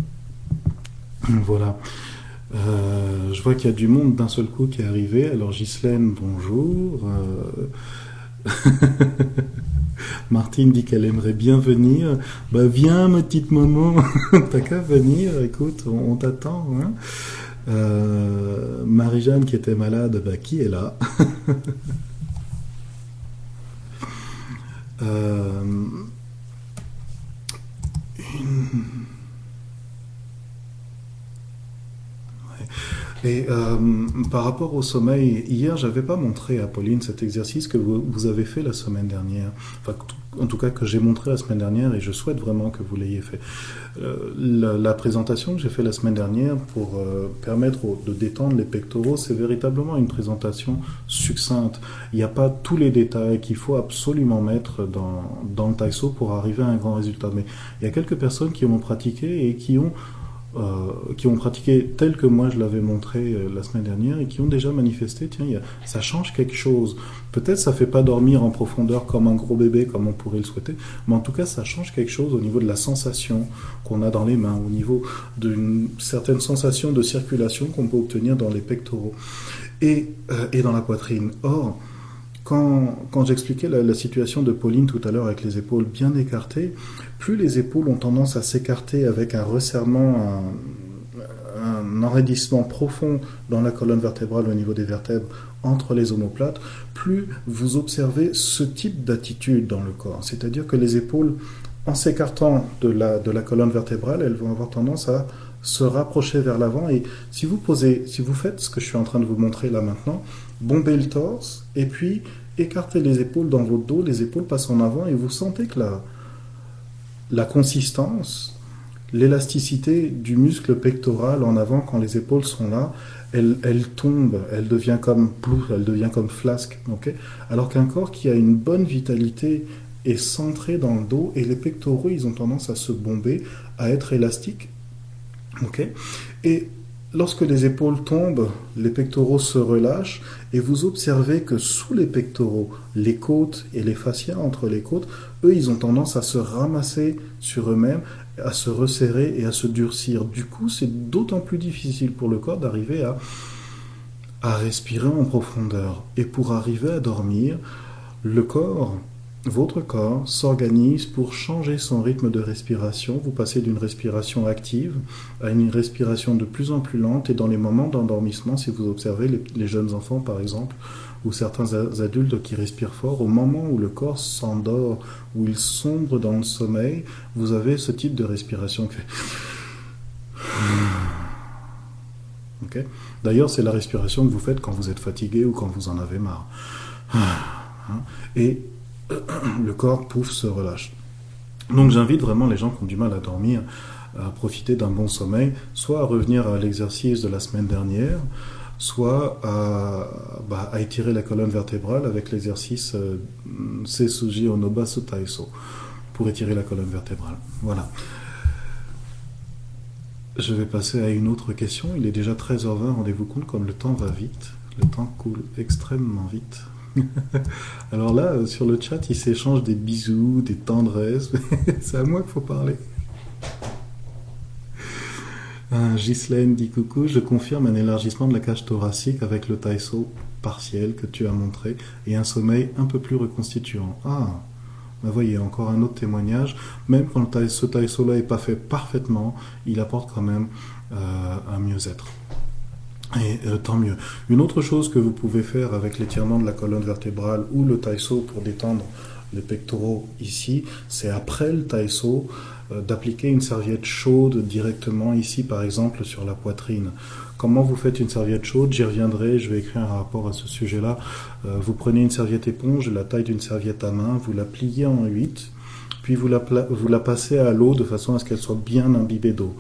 Voilà. 1.23 1.79
Euh, 2.55 3.33
je 3.33 3.43
vois 3.43 3.55
qu'il 3.55 3.71
y 3.71 3.73
a 3.73 3.77
du 3.77 3.89
monde 3.89 4.17
d'un 4.17 4.29
seul 4.29 4.47
coup 4.47 4.67
qui 4.67 4.83
est 4.83 4.87
arrivé. 4.87 5.29
Alors 5.29 5.51
Ghislaine, 5.51 6.15
bonjour. 6.15 7.01
Euh... 7.05 8.47
Martine 10.31 10.73
dit 10.73 10.85
qu'elle 10.85 11.05
aimerait 11.05 11.33
bien 11.33 11.59
venir. 11.59 12.19
Bah 12.53 12.67
viens 12.67 13.09
ma 13.09 13.23
petite 13.23 13.51
maman, 13.51 13.97
t'as 14.51 14.61
qu'à 14.61 14.79
venir, 14.79 15.41
écoute, 15.43 15.85
on, 15.87 16.17
t'attend. 16.17 16.69
Hein 16.81 16.93
euh, 17.69 18.85
Marie-Jeanne 18.87 19.45
qui 19.45 19.57
était 19.57 19.75
malade, 19.75 20.23
bah 20.25 20.37
qui 20.37 20.61
est 20.61 20.69
là? 20.69 20.97
euh, 21.49 21.55
une... 25.01 26.09
Et 33.25 33.47
euh, 33.49 34.07
par 34.31 34.45
rapport 34.45 34.75
au 34.75 34.83
sommeil, 34.83 35.45
hier, 35.49 35.77
j'avais 35.77 36.03
pas 36.03 36.17
montré 36.17 36.61
à 36.61 36.69
Pauline 36.69 37.03
cet 37.03 37.23
exercice 37.23 37.67
que 37.67 37.77
vous, 37.77 38.27
avez 38.27 38.45
fait 38.45 38.63
la 38.63 38.73
semaine 38.73 39.09
dernière. 39.09 39.51
Enfin, 39.81 39.97
en 40.41 40.47
tout 40.47 40.57
cas, 40.57 40.71
que 40.71 40.87
j'ai 40.87 41.01
montré 41.01 41.31
la 41.31 41.37
semaine 41.37 41.59
dernière 41.59 41.95
et 41.95 42.01
je 42.01 42.13
souhaite 42.13 42.39
vraiment 42.39 42.71
que 42.71 42.83
vous 42.83 42.95
l'ayez 42.95 43.21
fait. 43.21 43.41
Euh, 44.01 44.33
la, 44.39 44.95
présentation 44.95 45.57
que 45.57 45.61
j'ai 45.61 45.69
fait 45.69 45.83
la 45.83 45.91
semaine 45.91 46.15
dernière 46.15 46.57
pour 46.57 46.97
euh, 46.97 47.27
permettre 47.43 47.81
de 48.07 48.13
détendre 48.13 48.57
les 48.57 48.65
pectoraux, 48.65 49.17
c'est 49.17 49.35
véritablement 49.35 49.97
une 49.97 50.07
présentation 50.07 50.79
succincte. 51.09 51.81
Il 52.13 52.17
n'y 52.17 52.23
a 52.23 52.29
pas 52.29 52.49
tous 52.49 52.77
les 52.77 52.91
détails 52.91 53.41
qu'il 53.41 53.57
faut 53.57 53.75
absolument 53.75 54.41
mettre 54.41 54.87
dans, 54.87 55.41
dans 55.57 55.69
le 55.69 55.75
taïso 55.75 56.11
pour 56.11 56.35
arriver 56.35 56.63
à 56.63 56.67
un 56.67 56.77
grand 56.77 56.95
résultat. 56.95 57.31
Mais 57.35 57.45
il 57.81 57.85
y 57.85 57.89
a 57.89 57.91
quelques 57.91 58.17
personnes 58.17 58.53
qui 58.53 58.65
ont 58.65 58.79
pratiqué 58.79 59.49
et 59.49 59.57
qui 59.57 59.77
ont 59.77 59.93
euh, 60.57 61.13
qui 61.19 61.27
ont 61.27 61.37
pratiqué 61.37 61.93
tel 61.97 62.17
que 62.17 62.27
moi 62.27 62.49
je 62.49 62.59
l'avais 62.59 62.81
montré 62.81 63.19
euh, 63.19 63.49
la 63.55 63.63
semaine 63.63 63.85
dernière 63.85 64.19
et 64.19 64.25
qui 64.27 64.41
ont 64.41 64.47
déjà 64.47 64.73
manifesté, 64.73 65.29
tiens, 65.29 65.45
ça 65.85 66.01
change 66.01 66.33
quelque 66.33 66.55
chose. 66.55 66.97
Peut-être 67.33 67.59
ça 67.59 67.75
fait 67.75 67.87
pas 67.87 68.03
dormir 68.03 68.43
en 68.43 68.51
profondeur 68.51 69.05
comme 69.05 69.29
un 69.29 69.35
gros 69.35 69.57
bébé, 69.57 69.85
comme 69.85 70.09
on 70.09 70.13
pourrait 70.15 70.39
le 70.39 70.45
souhaiter, 70.45 70.75
mais 71.07 71.15
en 71.15 71.21
tout 71.21 71.33
cas 71.33 71.45
ça 71.45 71.65
change 71.65 71.93
quelque 71.93 72.11
chose 72.11 72.33
au 72.33 72.41
niveau 72.41 72.61
de 72.61 72.67
la 72.67 72.77
sensation 72.77 73.47
qu'on 73.85 74.01
a 74.01 74.11
dans 74.11 74.25
les 74.25 74.39
mains, 74.39 74.59
au 74.67 74.71
niveau 74.71 75.03
d'une 75.37 75.91
certaine 75.99 76.41
sensation 76.41 76.93
de 76.93 77.03
circulation 77.03 77.67
qu'on 77.67 77.87
peut 77.87 77.99
obtenir 77.99 78.35
dans 78.35 78.49
les 78.49 78.63
pectoraux 78.63 79.13
et, 79.83 80.15
euh, 80.31 80.47
et 80.55 80.63
dans 80.63 80.73
la 80.73 80.81
poitrine. 80.81 81.31
Or, 81.43 81.79
quand, 82.49 83.25
j'expliquais 83.27 83.69
la, 83.69 83.95
situation 83.95 84.43
de 84.43 84.53
Pauline 84.53 84.87
tout 84.87 85.01
à 85.05 85.11
l'heure 85.11 85.27
avec 85.27 85.45
les 85.45 85.59
épaules 85.59 85.85
bien 85.85 86.15
écartées, 86.15 86.73
plus 87.19 87.37
les 87.37 87.59
épaules 87.59 87.89
ont 87.89 87.97
tendance 87.97 88.37
à 88.37 88.43
s'écarter 88.43 89.05
avec 89.05 89.35
un 89.35 89.43
resserrement, 89.43 90.43
un, 91.63 92.03
enraidissement 92.03 92.63
profond 92.63 93.21
dans 93.51 93.61
la 93.61 93.71
colonne 93.71 94.01
vertébrale 94.01 94.49
au 94.49 94.55
niveau 94.55 94.73
des 94.73 94.85
vertèbres 94.85 95.27
entre 95.63 95.93
les 95.93 96.13
omoplates, 96.13 96.59
plus 96.95 97.29
vous 97.47 97.77
observez 97.77 98.31
ce 98.33 98.63
type 98.63 99.05
d'attitude 99.05 99.67
dans 99.67 99.83
le 99.83 99.91
corps. 99.91 100.25
C'est-à-dire 100.25 100.67
que 100.67 100.77
les 100.77 100.97
épaules, 100.97 101.35
en 101.85 101.95
s'écartant 101.95 102.67
de 102.81 102.89
la, 102.89 103.19
de 103.19 103.31
la 103.31 103.43
colonne 103.43 103.71
vertébrale, 103.71 104.23
elles 104.23 104.37
vont 104.37 104.51
avoir 104.51 104.71
tendance 104.71 105.09
à 105.11 105.27
se 105.63 105.85
rapprocher 105.85 106.41
vers 106.41 106.59
l'avant. 106.59 106.89
Et 106.89 107.03
si 107.31 107.47
vous 107.47 107.57
posez, 107.57 108.05
si 108.07 108.23
vous 108.23 108.35
faites 108.35 108.61
ce 108.61 108.71
que 108.71 108.81
je 108.81 108.87
suis 108.87 108.97
en 108.97 109.05
train 109.05 109.21
de 109.21 109.25
vous 109.25 109.37
montrer 109.37 109.71
là 109.71 109.81
maintenant, 109.81 110.23
bomber 110.61 110.97
le 110.97 111.09
torse 111.09 111.67
et 111.77 111.87
puis 111.87 112.23
écartez 112.59 113.01
les 113.01 113.21
épaules 113.21 113.49
dans 113.49 113.63
votre 113.63 113.85
dos, 113.85 114.03
les 114.03 114.23
épaules 114.23 114.45
passent 114.45 114.71
en 114.71 114.81
avant 114.81 115.07
et 115.07 115.15
vous 115.15 115.31
sentez 115.31 115.67
que 115.67 115.79
la, 115.79 116.03
la 117.31 117.45
consistance, 117.45 118.59
l'élasticité 119.13 120.09
du 120.09 120.37
muscle 120.37 120.75
pectoral 120.77 121.45
en 121.45 121.57
avant 121.57 121.81
quand 121.81 121.99
les 121.99 122.17
épaules 122.17 122.45
sont 122.45 122.69
là, 122.69 122.93
elle, 123.33 123.59
elle 123.63 123.89
tombe, 123.89 124.41
elle 124.53 124.69
devient 124.69 124.99
comme 125.01 125.31
plouf, 125.31 125.71
elle 125.71 125.85
devient 125.85 126.11
comme 126.13 126.29
flasque. 126.29 126.79
Alors 127.51 127.69
qu'un 127.69 127.85
corps 127.85 128.11
qui 128.11 128.29
a 128.29 128.35
une 128.35 128.55
bonne 128.55 128.85
vitalité 128.85 129.67
est 130.05 130.17
centré 130.17 130.79
dans 130.79 130.95
le 130.95 131.05
dos 131.05 131.33
et 131.37 131.45
les 131.45 131.57
pectoraux, 131.57 132.09
ils 132.09 132.27
ont 132.27 132.33
tendance 132.33 132.71
à 132.71 132.75
se 132.75 132.93
bomber, 132.93 133.43
à 133.77 133.91
être 133.91 134.13
élastiques. 134.13 134.71
Et 136.45 136.69
lorsque 137.13 137.43
les 137.43 137.65
épaules 137.65 138.05
tombent, 138.05 138.51
les 138.77 138.91
pectoraux 138.91 139.39
se 139.39 139.59
relâchent 139.59 140.23
et 140.53 140.61
vous 140.61 140.85
observez 140.85 141.43
que 141.43 141.59
sous 141.59 141.95
les 141.95 142.07
pectoraux, 142.07 142.71
les 142.95 143.17
côtes 143.17 143.67
et 143.75 143.83
les 143.83 143.95
fascias 143.95 144.39
entre 144.39 144.69
les 144.69 144.83
côtes, 144.83 145.09
eux, 145.45 145.55
ils 145.55 145.71
ont 145.71 145.77
tendance 145.77 146.17
à 146.17 146.23
se 146.23 146.39
ramasser 146.39 147.17
sur 147.41 147.71
eux-mêmes, 147.71 148.03
à 148.43 148.53
se 148.53 148.71
resserrer 148.71 149.35
et 149.39 149.47
à 149.47 149.53
se 149.53 149.67
durcir. 149.67 150.25
Du 150.25 150.45
coup, 150.45 150.69
c'est 150.69 151.11
d'autant 151.11 151.41
plus 151.41 151.59
difficile 151.59 152.13
pour 152.13 152.29
le 152.29 152.39
corps 152.39 152.59
d'arriver 152.59 153.03
à 154.43 154.57
respirer 154.57 155.09
en 155.09 155.25
profondeur. 155.25 156.05
Et 156.17 156.25
pour 156.25 156.53
arriver 156.53 156.91
à 156.91 157.01
dormir, 157.01 157.59
le 158.23 158.43
corps 158.43 158.99
votre 159.49 159.81
corps 159.81 160.29
s'organise 160.29 161.07
pour 161.07 161.33
changer 161.33 161.79
son 161.79 162.03
rythme 162.03 162.31
de 162.31 162.41
respiration. 162.41 163.21
Vous 163.23 163.31
passez 163.31 163.61
d'une 163.61 163.79
respiration 163.79 164.47
active 164.47 164.95
à 165.43 165.51
une 165.51 165.71
respiration 165.71 166.35
de 166.35 166.45
plus 166.45 166.71
en 166.73 166.81
plus 166.81 166.99
lente 166.99 167.31
et 167.31 167.35
dans 167.35 167.47
les 167.47 167.57
moments 167.57 167.89
d'endormissement, 167.89 168.57
si 168.57 168.71
vous 168.71 168.89
observez 168.89 169.43
les, 169.55 169.67
jeunes 169.67 169.95
enfants 169.95 170.21
par 170.21 170.41
exemple, 170.41 170.77
ou 171.25 171.33
certains 171.33 171.75
adultes 172.01 172.43
qui 172.43 172.55
respirent 172.55 172.95
fort, 172.95 173.21
au 173.21 173.27
moment 173.27 173.67
où 173.69 173.79
le 173.79 173.89
corps 173.89 174.19
s'endort, 174.19 175.01
où 175.35 175.47
il 175.47 175.57
sombre 175.57 176.19
dans 176.19 176.37
le 176.37 176.43
sommeil, 176.45 177.05
vous 177.35 177.53
avez 177.53 177.77
ce 177.77 177.93
type 177.93 178.15
de 178.15 178.25
respiration. 178.25 178.89
D'ailleurs, 183.25 183.51
c'est 183.51 183.63
la 183.63 183.73
respiration 183.73 184.27
que 184.27 184.31
vous 184.31 184.39
faites 184.39 184.61
quand 184.61 184.73
vous 184.73 184.91
êtes 184.91 185.01
fatigué 185.01 185.45
ou 185.45 185.53
quand 185.53 185.67
vous 185.67 185.89
en 185.89 185.99
avez 185.99 186.19
marre. 186.19 186.47
Hein? 187.91 188.03
Et 188.37 188.61
le 189.65 189.73
corps, 189.73 190.09
pouf, 190.09 190.31
se 190.31 190.47
relâche. 190.47 190.93
Donc 191.75 191.91
j'invite 191.91 192.21
vraiment 192.21 192.47
les 192.47 192.57
gens 192.57 192.71
qui 192.71 192.83
ont 192.83 192.87
du 192.87 192.97
mal 192.97 193.13
à 193.13 193.19
dormir 193.19 193.63
à 194.19 194.31
profiter 194.31 194.77
d'un 194.77 194.91
bon 194.91 195.09
sommeil, 195.09 195.53
soit 195.75 196.01
à 196.01 196.05
revenir 196.05 196.49
à 196.49 196.59
l'exercice 196.59 197.23
de 197.23 197.29
la 197.29 197.41
semaine 197.41 197.67
dernière, 197.67 198.19
soit 198.79 199.41
à, 199.43 200.09
bah, 200.49 200.73
étirer 200.79 201.13
la 201.13 201.23
colonne 201.23 201.51
vertébrale 201.51 202.07
avec 202.07 202.31
l'exercice 202.31 202.95
euh, 202.95 203.19
Sesuji 203.85 204.49
Onoba 204.49 204.85
pour 206.15 206.29
étirer 206.29 206.55
la 206.55 206.63
colonne 206.63 206.89
vertébrale. 206.91 207.37
Voilà. 207.63 207.89
Je 210.37 210.55
vais 210.55 210.67
passer 210.67 211.03
à 211.03 211.11
une 211.11 211.27
autre 211.27 211.53
question. 211.53 211.91
Il 211.97 212.07
est 212.07 212.13
déjà 212.13 212.35
13h20, 212.35 212.93
rendez-vous 212.93 213.25
compte 213.25 213.47
comme 213.47 213.67
le 213.67 213.73
temps 213.73 213.95
va 213.95 214.11
vite. 214.11 214.53
Le 214.81 214.87
temps 214.89 215.13
coule 215.19 215.43
extrêmement 215.59 216.27
vite. 216.27 216.63
Alors 217.93 218.13
là, 218.13 218.33
euh, 218.33 218.47
sur 218.47 218.67
le 218.67 218.81
chat, 218.81 219.09
ils 219.11 219.17
s'échangent 219.17 219.63
des 219.63 219.75
bisous, 219.75 220.43
des 220.43 220.57
tendresses. 220.57 221.31
C'est 221.81 221.97
à 221.97 222.05
moi 222.05 222.23
qu'il 222.23 222.31
faut 222.31 222.41
parler. 222.41 222.77
Ah, 225.71 225.95
Ghislaine 225.97 226.55
dit 226.55 226.71
coucou, 226.71 227.07
je 227.07 227.19
confirme 227.19 227.67
un 227.67 227.75
élargissement 227.75 228.27
de 228.27 228.33
la 228.33 228.41
cage 228.41 228.65
thoracique 228.65 229.23
avec 229.23 229.49
le 229.49 229.57
taïso 229.57 230.11
partiel 230.41 230.95
que 230.95 231.05
tu 231.05 231.27
as 231.27 231.33
montré 231.33 231.77
et 232.07 232.17
un 232.17 232.25
sommeil 232.25 232.71
un 232.79 232.87
peu 232.87 232.99
plus 232.99 233.17
reconstituant. 233.17 233.99
Ah, 234.05 234.41
bah 235.03 235.11
voyez, 235.13 235.39
encore 235.39 235.71
un 235.71 235.83
autre 235.83 235.95
témoignage. 235.95 236.57
Même 236.89 237.07
quand 237.07 237.49
ce 237.49 237.67
taïso-là 237.67 238.15
n'est 238.15 238.23
pas 238.23 238.39
fait 238.39 238.57
parfaitement, 238.57 239.37
il 239.67 239.79
apporte 239.81 240.11
quand 240.13 240.23
même 240.23 240.49
euh, 240.93 241.37
un 241.55 241.59
mieux-être. 241.59 242.07
Et 243.17 243.39
euh, 243.47 243.57
tant 243.57 243.77
mieux. 243.77 243.97
Une 244.29 244.41
autre 244.41 244.61
chose 244.61 244.91
que 244.91 244.99
vous 244.99 245.13
pouvez 245.13 245.43
faire 245.43 245.73
avec 245.73 245.99
l'étirement 245.99 246.39
de 246.39 246.45
la 246.45 246.53
colonne 246.53 246.83
vertébrale 246.83 247.45
ou 247.53 247.65
le 247.65 247.79
taïso 247.79 248.21
pour 248.21 248.43
détendre 248.43 248.85
les 249.33 249.41
pectoraux 249.41 250.09
ici, 250.21 250.65
c'est 250.89 251.11
après 251.11 251.53
le 251.53 251.65
taïso 251.65 252.27
euh, 252.71 252.81
d'appliquer 252.83 253.29
une 253.29 253.41
serviette 253.41 253.85
chaude 253.85 254.47
directement 254.47 255.15
ici, 255.15 255.43
par 255.43 255.63
exemple, 255.63 256.05
sur 256.05 256.25
la 256.25 256.35
poitrine. 256.35 256.91
Comment 257.39 257.63
vous 257.63 257.77
faites 257.77 258.01
une 258.01 258.09
serviette 258.09 258.45
chaude? 258.45 258.73
J'y 258.73 258.85
reviendrai, 258.85 259.39
je 259.39 259.49
vais 259.49 259.61
écrire 259.61 259.83
un 259.83 259.87
rapport 259.87 260.29
à 260.29 260.33
ce 260.33 260.47
sujet-là. 260.47 260.99
Euh, 261.47 261.57
vous 261.61 261.73
prenez 261.73 262.03
une 262.03 262.11
serviette 262.11 262.49
éponge, 262.49 262.91
la 262.91 263.05
taille 263.05 263.25
d'une 263.25 263.41
serviette 263.41 263.85
à 263.85 263.91
main, 263.91 264.19
vous 264.23 264.33
la 264.33 264.45
pliez 264.45 264.87
en 264.87 265.05
8, 265.05 265.51
puis 266.03 266.15
vous 266.15 266.29
la, 266.29 266.39
vous 266.39 266.89
la 266.89 267.01
passez 267.01 267.39
à 267.39 267.53
l'eau 267.53 267.75
de 267.75 267.85
façon 267.85 268.15
à 268.15 268.19
ce 268.19 268.25
qu'elle 268.25 268.39
soit 268.39 268.59
bien 268.63 268.95
imbibée 268.95 269.33
d'eau 269.33 269.55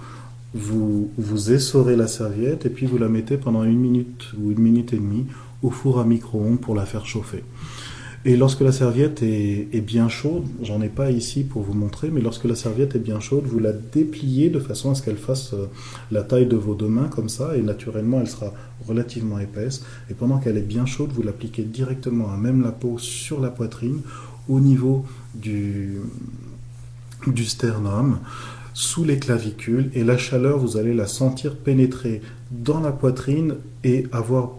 vous, 0.55 1.11
vous 1.19 1.53
essorez 1.53 1.97
la 1.97 2.07
serviette 2.07 2.67
et 2.67 2.71
puis 2.71 2.87
vous 2.87 2.99
la 2.99 3.09
mettez 3.09 3.37
pendant 3.37 3.65
une 3.65 3.79
minute 3.79 4.33
ou 4.39 4.51
une 4.51 4.61
minute 4.61 4.93
et 4.93 4.97
demie 4.97 5.27
au 5.63 5.71
four 5.71 5.99
à 5.99 6.05
micro-ondes 6.05 6.61
pour 6.61 6.75
la 6.75 6.87
faire 6.87 7.07
chauffer. 7.07 7.45
Et 8.25 8.37
lorsque 8.37 8.63
la 8.63 8.73
serviette 8.73 9.23
est, 9.23 9.81
bien 9.81 10.09
chaude, 10.09 10.45
j'en 10.61 10.83
ai 10.83 10.89
pas 10.89 11.11
ici 11.11 11.45
pour 11.45 11.63
vous 11.63 11.73
montrer, 11.73 12.11
mais 12.11 12.21
lorsque 12.21 12.45
la 12.45 12.57
serviette 12.57 12.97
est 12.97 13.01
bien 13.01 13.21
chaude, 13.21 13.45
vous 13.47 13.61
la 13.61 13.73
dépliez 13.73 14.51
de 14.51 14.59
façon 14.59 14.91
à 14.91 14.95
ce 14.97 15.03
qu'elle 15.03 15.17
fasse 15.17 15.55
euh, 15.55 15.67
la 16.11 16.23
taille 16.23 16.47
de 16.47 16.57
vos 16.57 16.75
deux 16.75 16.89
mains 16.89 17.09
comme 17.09 17.29
ça, 17.29 17.57
et 17.57 17.63
naturellement 17.63 18.21
elle 18.21 18.27
sera 18.27 18.53
relativement 18.87 19.39
épaisse. 19.39 19.85
Et 20.11 20.15
pendant 20.15 20.39
qu'elle 20.39 20.59
est 20.59 20.63
bien 20.63 20.85
chaude, 20.85 21.11
vous 21.13 21.23
l'appliquez 21.23 21.63
directement 21.63 22.31
à 22.31 22.37
même 22.37 22.63
la 22.63 22.73
peau 22.73 22.99
sur 22.99 23.41
la 23.41 23.51
poitrine, 23.51 24.01
au 24.49 24.59
niveau 24.59 25.05
du, 25.35 25.99
du 27.27 27.45
sternum 27.45 28.19
sous 28.79 29.03
les 29.03 29.19
clavicules 29.19 29.91
et 29.93 30.05
la 30.05 30.17
chaleur, 30.17 30.57
vous 30.57 30.77
allez 30.77 30.95
la 30.95 31.09
sentir 31.09 31.57
pénétrer 31.57 32.23
dans 32.53 32.79
la 32.79 32.93
poitrine 32.93 33.57
et 33.83 34.07
avoir, 34.13 34.53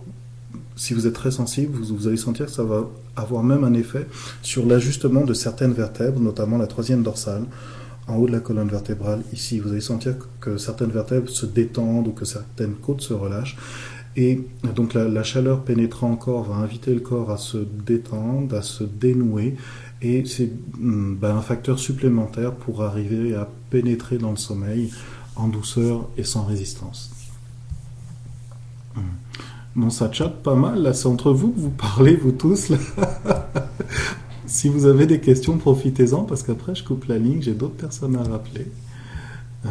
si 0.75 0.93
vous 0.93 1.07
êtes 1.07 1.13
très 1.13 1.31
sensible, 1.31 1.71
vous, 1.73 2.05
allez 2.05 2.17
sentir 2.17 2.47
que 2.47 2.51
ça 2.51 2.65
va 2.65 2.89
avoir 3.15 3.43
même 3.43 3.63
un 3.63 3.73
effet 3.73 4.05
sur 4.41 4.65
l'ajustement 4.65 5.23
de 5.23 5.33
certaines 5.33 5.71
vertèbres, 5.71 6.19
notamment 6.19 6.57
la 6.57 6.67
troisième 6.67 7.01
dorsale, 7.01 7.45
en 8.09 8.17
haut 8.17 8.27
de 8.27 8.33
la 8.33 8.41
colonne 8.41 8.67
vertébrale. 8.67 9.21
Ici, 9.31 9.59
vous 9.59 9.71
allez 9.71 9.79
sentir 9.79 10.15
que 10.41 10.57
certaines 10.57 10.91
vertèbres 10.91 11.29
se 11.29 11.45
détendent 11.45 12.09
ou 12.09 12.11
que 12.11 12.25
certaines 12.25 12.73
côtes 12.73 12.99
se 12.99 13.13
relâchent. 13.13 13.55
Et 14.17 14.41
donc 14.75 14.95
la, 14.95 15.07
la, 15.07 15.23
chaleur 15.23 15.63
pénétrant 15.63 16.11
encore 16.11 16.43
va 16.43 16.55
inviter 16.55 16.93
le 16.93 16.99
corps 16.99 17.31
à 17.31 17.37
se 17.37 17.57
détendre, 17.57 18.53
à 18.53 18.63
se 18.63 18.83
dénouer, 18.83 19.55
et 20.01 20.25
c'est 20.25 20.51
hmm, 20.77 21.15
ben, 21.15 21.35
un 21.37 21.41
facteur 21.41 21.79
supplémentaire 21.79 22.53
pour 22.53 22.83
arriver 22.83 23.35
à 23.35 23.47
pénétrer 23.69 24.17
dans 24.17 24.31
le 24.31 24.37
sommeil 24.37 24.91
en 25.35 25.47
douceur 25.47 26.07
et 26.17 26.23
sans 26.23 26.45
résistance. 26.45 27.11
Bon, 29.75 29.89
ça 29.89 30.11
chatte 30.11 30.41
pas 30.41 30.55
mal, 30.55 30.81
là, 30.81 30.93
c'est 30.93 31.07
entre 31.07 31.31
vous 31.31 31.51
que 31.51 31.59
vous 31.59 31.69
parlez, 31.69 32.15
vous 32.15 32.31
tous, 32.31 32.69
là. 32.69 32.77
si 34.45 34.67
vous 34.67 34.85
avez 34.85 35.05
des 35.05 35.21
questions, 35.21 35.57
profitez-en, 35.57 36.23
parce 36.23 36.43
qu'après, 36.43 36.75
je 36.75 36.83
coupe 36.83 37.05
la 37.05 37.17
ligne, 37.17 37.41
j'ai 37.41 37.53
d'autres 37.53 37.75
personnes 37.75 38.15
à 38.15 38.23
rappeler. 38.23 38.67
Euh... 39.65 39.69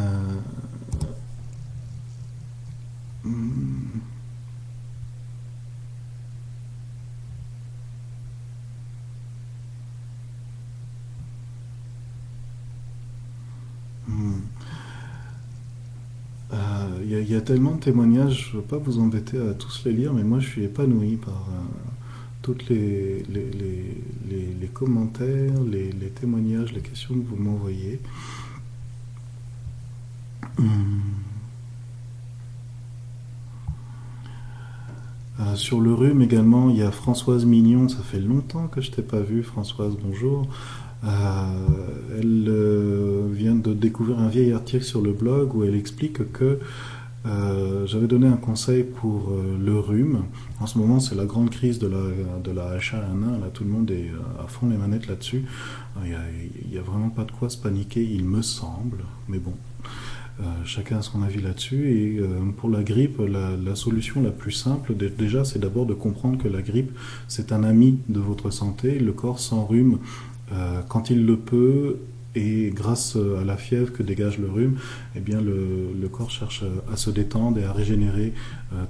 Hmm. 3.25 3.79
Il 17.29 17.35
y, 17.35 17.37
a 17.37 17.43
tellement 17.43 17.73
de 17.73 17.81
témoignages, 17.81 18.49
je 18.51 18.57
ne 18.57 18.62
veux 18.62 18.67
pas 18.67 18.79
vous 18.79 19.01
embêter 19.01 19.38
à 19.38 19.53
tous 19.53 19.83
les 19.85 19.93
lire, 19.93 20.14
mais 20.14 20.25
moi 20.25 20.41
je 20.41 20.49
suis 20.49 20.64
épanoui 20.64 21.17
par 21.17 21.47
euh, 21.51 21.67
tous 22.41 22.57
les, 22.71 23.23
commentaires, 24.73 25.53
les, 25.71 25.91
témoignages, 26.09 26.73
les 26.73 26.81
questions 26.81 27.14
que 27.14 27.29
vous 27.29 27.37
m'envoyez. 27.37 28.01
Hum. 30.59 31.03
Euh, 35.41 35.55
sur 35.55 35.83
le 35.83 35.93
rhume 35.93 36.23
également, 36.23 36.71
il 36.71 36.79
y 36.79 36.83
a 36.83 36.91
Françoise 36.91 37.45
Mignon, 37.45 37.91
ça 37.91 37.99
fait 37.99 38.21
longtemps 38.21 38.69
que 38.69 38.81
je 38.81 38.91
t'ai 38.91 39.03
pas 39.03 39.21
vue, 39.21 39.43
Françoise, 39.43 39.99
bonjour. 40.03 40.49
Euh, 41.05 42.19
elle 42.19 43.37
vient 43.37 43.55
de 43.55 43.75
découvrir 43.75 44.19
un 44.19 44.29
vieil 44.29 44.53
article 44.53 44.83
sur 44.83 45.03
le 45.03 45.12
blog 45.12 45.55
où 45.55 45.62
elle 45.62 45.77
explique 45.77 46.33
que 46.33 46.59
euh, 47.27 47.87
j'avais 47.87 48.07
donné 48.07 48.29
un 48.29 48.37
conseil 48.37 48.85
pour 48.85 49.31
euh, 49.31 49.59
le 49.61 49.79
rhume. 49.79 50.25
En 50.61 50.67
ce 50.67 50.79
moment, 50.79 51.01
c'est 51.01 51.15
la 51.15 51.25
grande 51.25 51.51
crise 51.51 51.79
de 51.79 51.89
la, 51.89 51.99
de 52.43 52.51
la 52.51 52.79
H1N1. 52.79 53.41
Là, 53.41 53.49
tout 53.53 53.65
le 53.65 53.71
monde 53.71 53.91
est 53.91 54.09
euh, 54.09 54.45
à 54.45 54.47
fond 54.47 54.69
les 54.69 54.77
manettes 54.77 55.09
là-dessus. 55.09 55.45
Il 56.05 56.71
n'y 56.71 56.79
a, 56.79 56.83
vraiment 56.83 57.11
pas 57.11 57.25
de 57.25 57.33
quoi 57.33 57.51
se 57.51 57.57
paniquer, 57.57 58.05
il 58.05 58.25
me 58.25 58.41
semble. 58.41 58.99
Mais 59.29 59.39
bon. 59.39 59.55
chacun 60.65 60.99
a 60.99 61.03
son 61.03 61.23
avis 61.23 61.43
là-dessus. 61.43 61.91
Et 61.91 62.21
pour 62.57 62.71
la 62.71 62.85
grippe, 62.85 63.21
la, 63.21 63.75
solution 63.75 64.23
la 64.23 64.31
plus 64.31 64.53
simple, 64.53 64.95
déjà, 64.95 65.45
c'est 65.45 65.59
d'abord 65.59 65.87
de 65.87 65.95
comprendre 65.95 66.39
que 66.41 66.47
la 66.47 66.63
grippe, 66.63 66.93
c'est 67.27 67.51
un 67.51 67.65
ami 67.65 67.99
de 68.09 68.21
votre 68.21 68.51
santé. 68.51 69.01
Le 69.01 69.13
corps 69.13 69.41
s'enrhume 69.41 69.99
quand 70.89 71.11
il 71.11 71.27
le 71.27 71.37
peut 71.37 71.97
et 72.38 72.70
grâce 72.70 73.16
à 73.16 73.44
la 73.44 73.57
fièvre 73.57 73.92
que 73.92 74.03
dégage 74.03 74.38
le 74.38 74.48
rhume, 74.48 74.77
eh 75.16 75.20
bien 75.20 75.40
le, 75.40 76.09
corps 76.09 76.31
cherche 76.31 76.64
à, 76.90 76.96
se 76.96 77.11
détendre 77.11 77.59
et 77.59 77.64
à 77.64 77.72
régénérer 77.72 78.33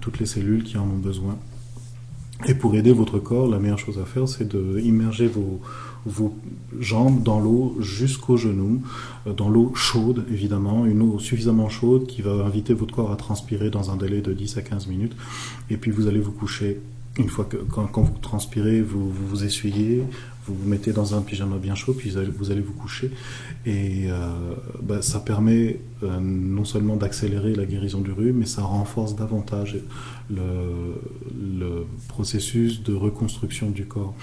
toutes 0.00 0.20
les 0.20 0.26
cellules 0.26 0.62
qui 0.62 0.78
en 0.78 0.84
ont 0.84 0.98
besoin. 0.98 1.38
Et 2.46 2.54
pour 2.54 2.76
aider 2.76 2.92
votre 2.92 3.18
corps, 3.18 3.48
la 3.48 3.58
meilleure 3.58 3.78
chose 3.78 3.98
à 3.98 4.04
faire, 4.04 4.28
c'est 4.28 4.46
de 4.46 4.78
immerger 4.78 5.26
vos, 5.26 5.60
vos 6.06 6.36
jambes 6.78 7.22
dans 7.22 7.40
l'eau 7.40 7.76
jusqu'aux 7.80 8.36
genoux, 8.36 8.82
euh, 9.26 9.32
dans 9.32 9.48
l'eau 9.48 9.72
chaude 9.74 10.24
évidemment, 10.30 10.86
une 10.86 11.02
eau 11.02 11.18
suffisamment 11.18 11.68
chaude 11.68 12.06
qui 12.06 12.22
va 12.22 12.32
inviter 12.44 12.74
votre 12.74 12.94
corps 12.94 13.12
à 13.12 13.16
transpirer 13.16 13.70
dans 13.70 13.90
un 13.90 13.96
délai 13.96 14.20
de 14.20 14.32
10 14.32 14.56
à 14.58 14.62
15 14.62 14.86
minutes. 14.86 15.16
Et 15.70 15.76
puis 15.76 15.90
vous 15.90 16.06
allez 16.06 16.20
vous 16.20 16.32
coucher. 16.32 16.80
Une 17.18 17.28
fois 17.28 17.44
que 17.44 17.56
quand, 17.56 18.02
vous 18.02 18.18
transpirez, 18.22 18.80
vous, 18.80 19.10
vous 19.10 19.44
essuyez, 19.44 20.04
vous 20.48 20.54
vous 20.54 20.68
mettez 20.68 20.92
dans 20.92 21.14
un 21.14 21.20
pyjama 21.20 21.58
bien 21.58 21.74
chaud, 21.74 21.92
puis 21.92 22.14
vous 22.36 22.50
allez 22.50 22.60
vous 22.60 22.72
coucher. 22.72 23.10
Et 23.66 24.10
euh, 24.10 24.54
bah, 24.82 25.02
ça 25.02 25.20
permet 25.20 25.80
euh, 26.02 26.18
non 26.20 26.64
seulement 26.64 26.96
d'accélérer 26.96 27.54
la 27.54 27.66
guérison 27.66 28.00
du 28.00 28.12
rhume, 28.12 28.38
mais 28.38 28.46
ça 28.46 28.62
renforce 28.62 29.14
davantage 29.14 29.76
le, 30.30 30.36
le, 31.58 31.86
processus 32.08 32.82
de 32.82 32.94
reconstruction 32.94 33.70
du 33.70 33.84
corps. 33.84 34.14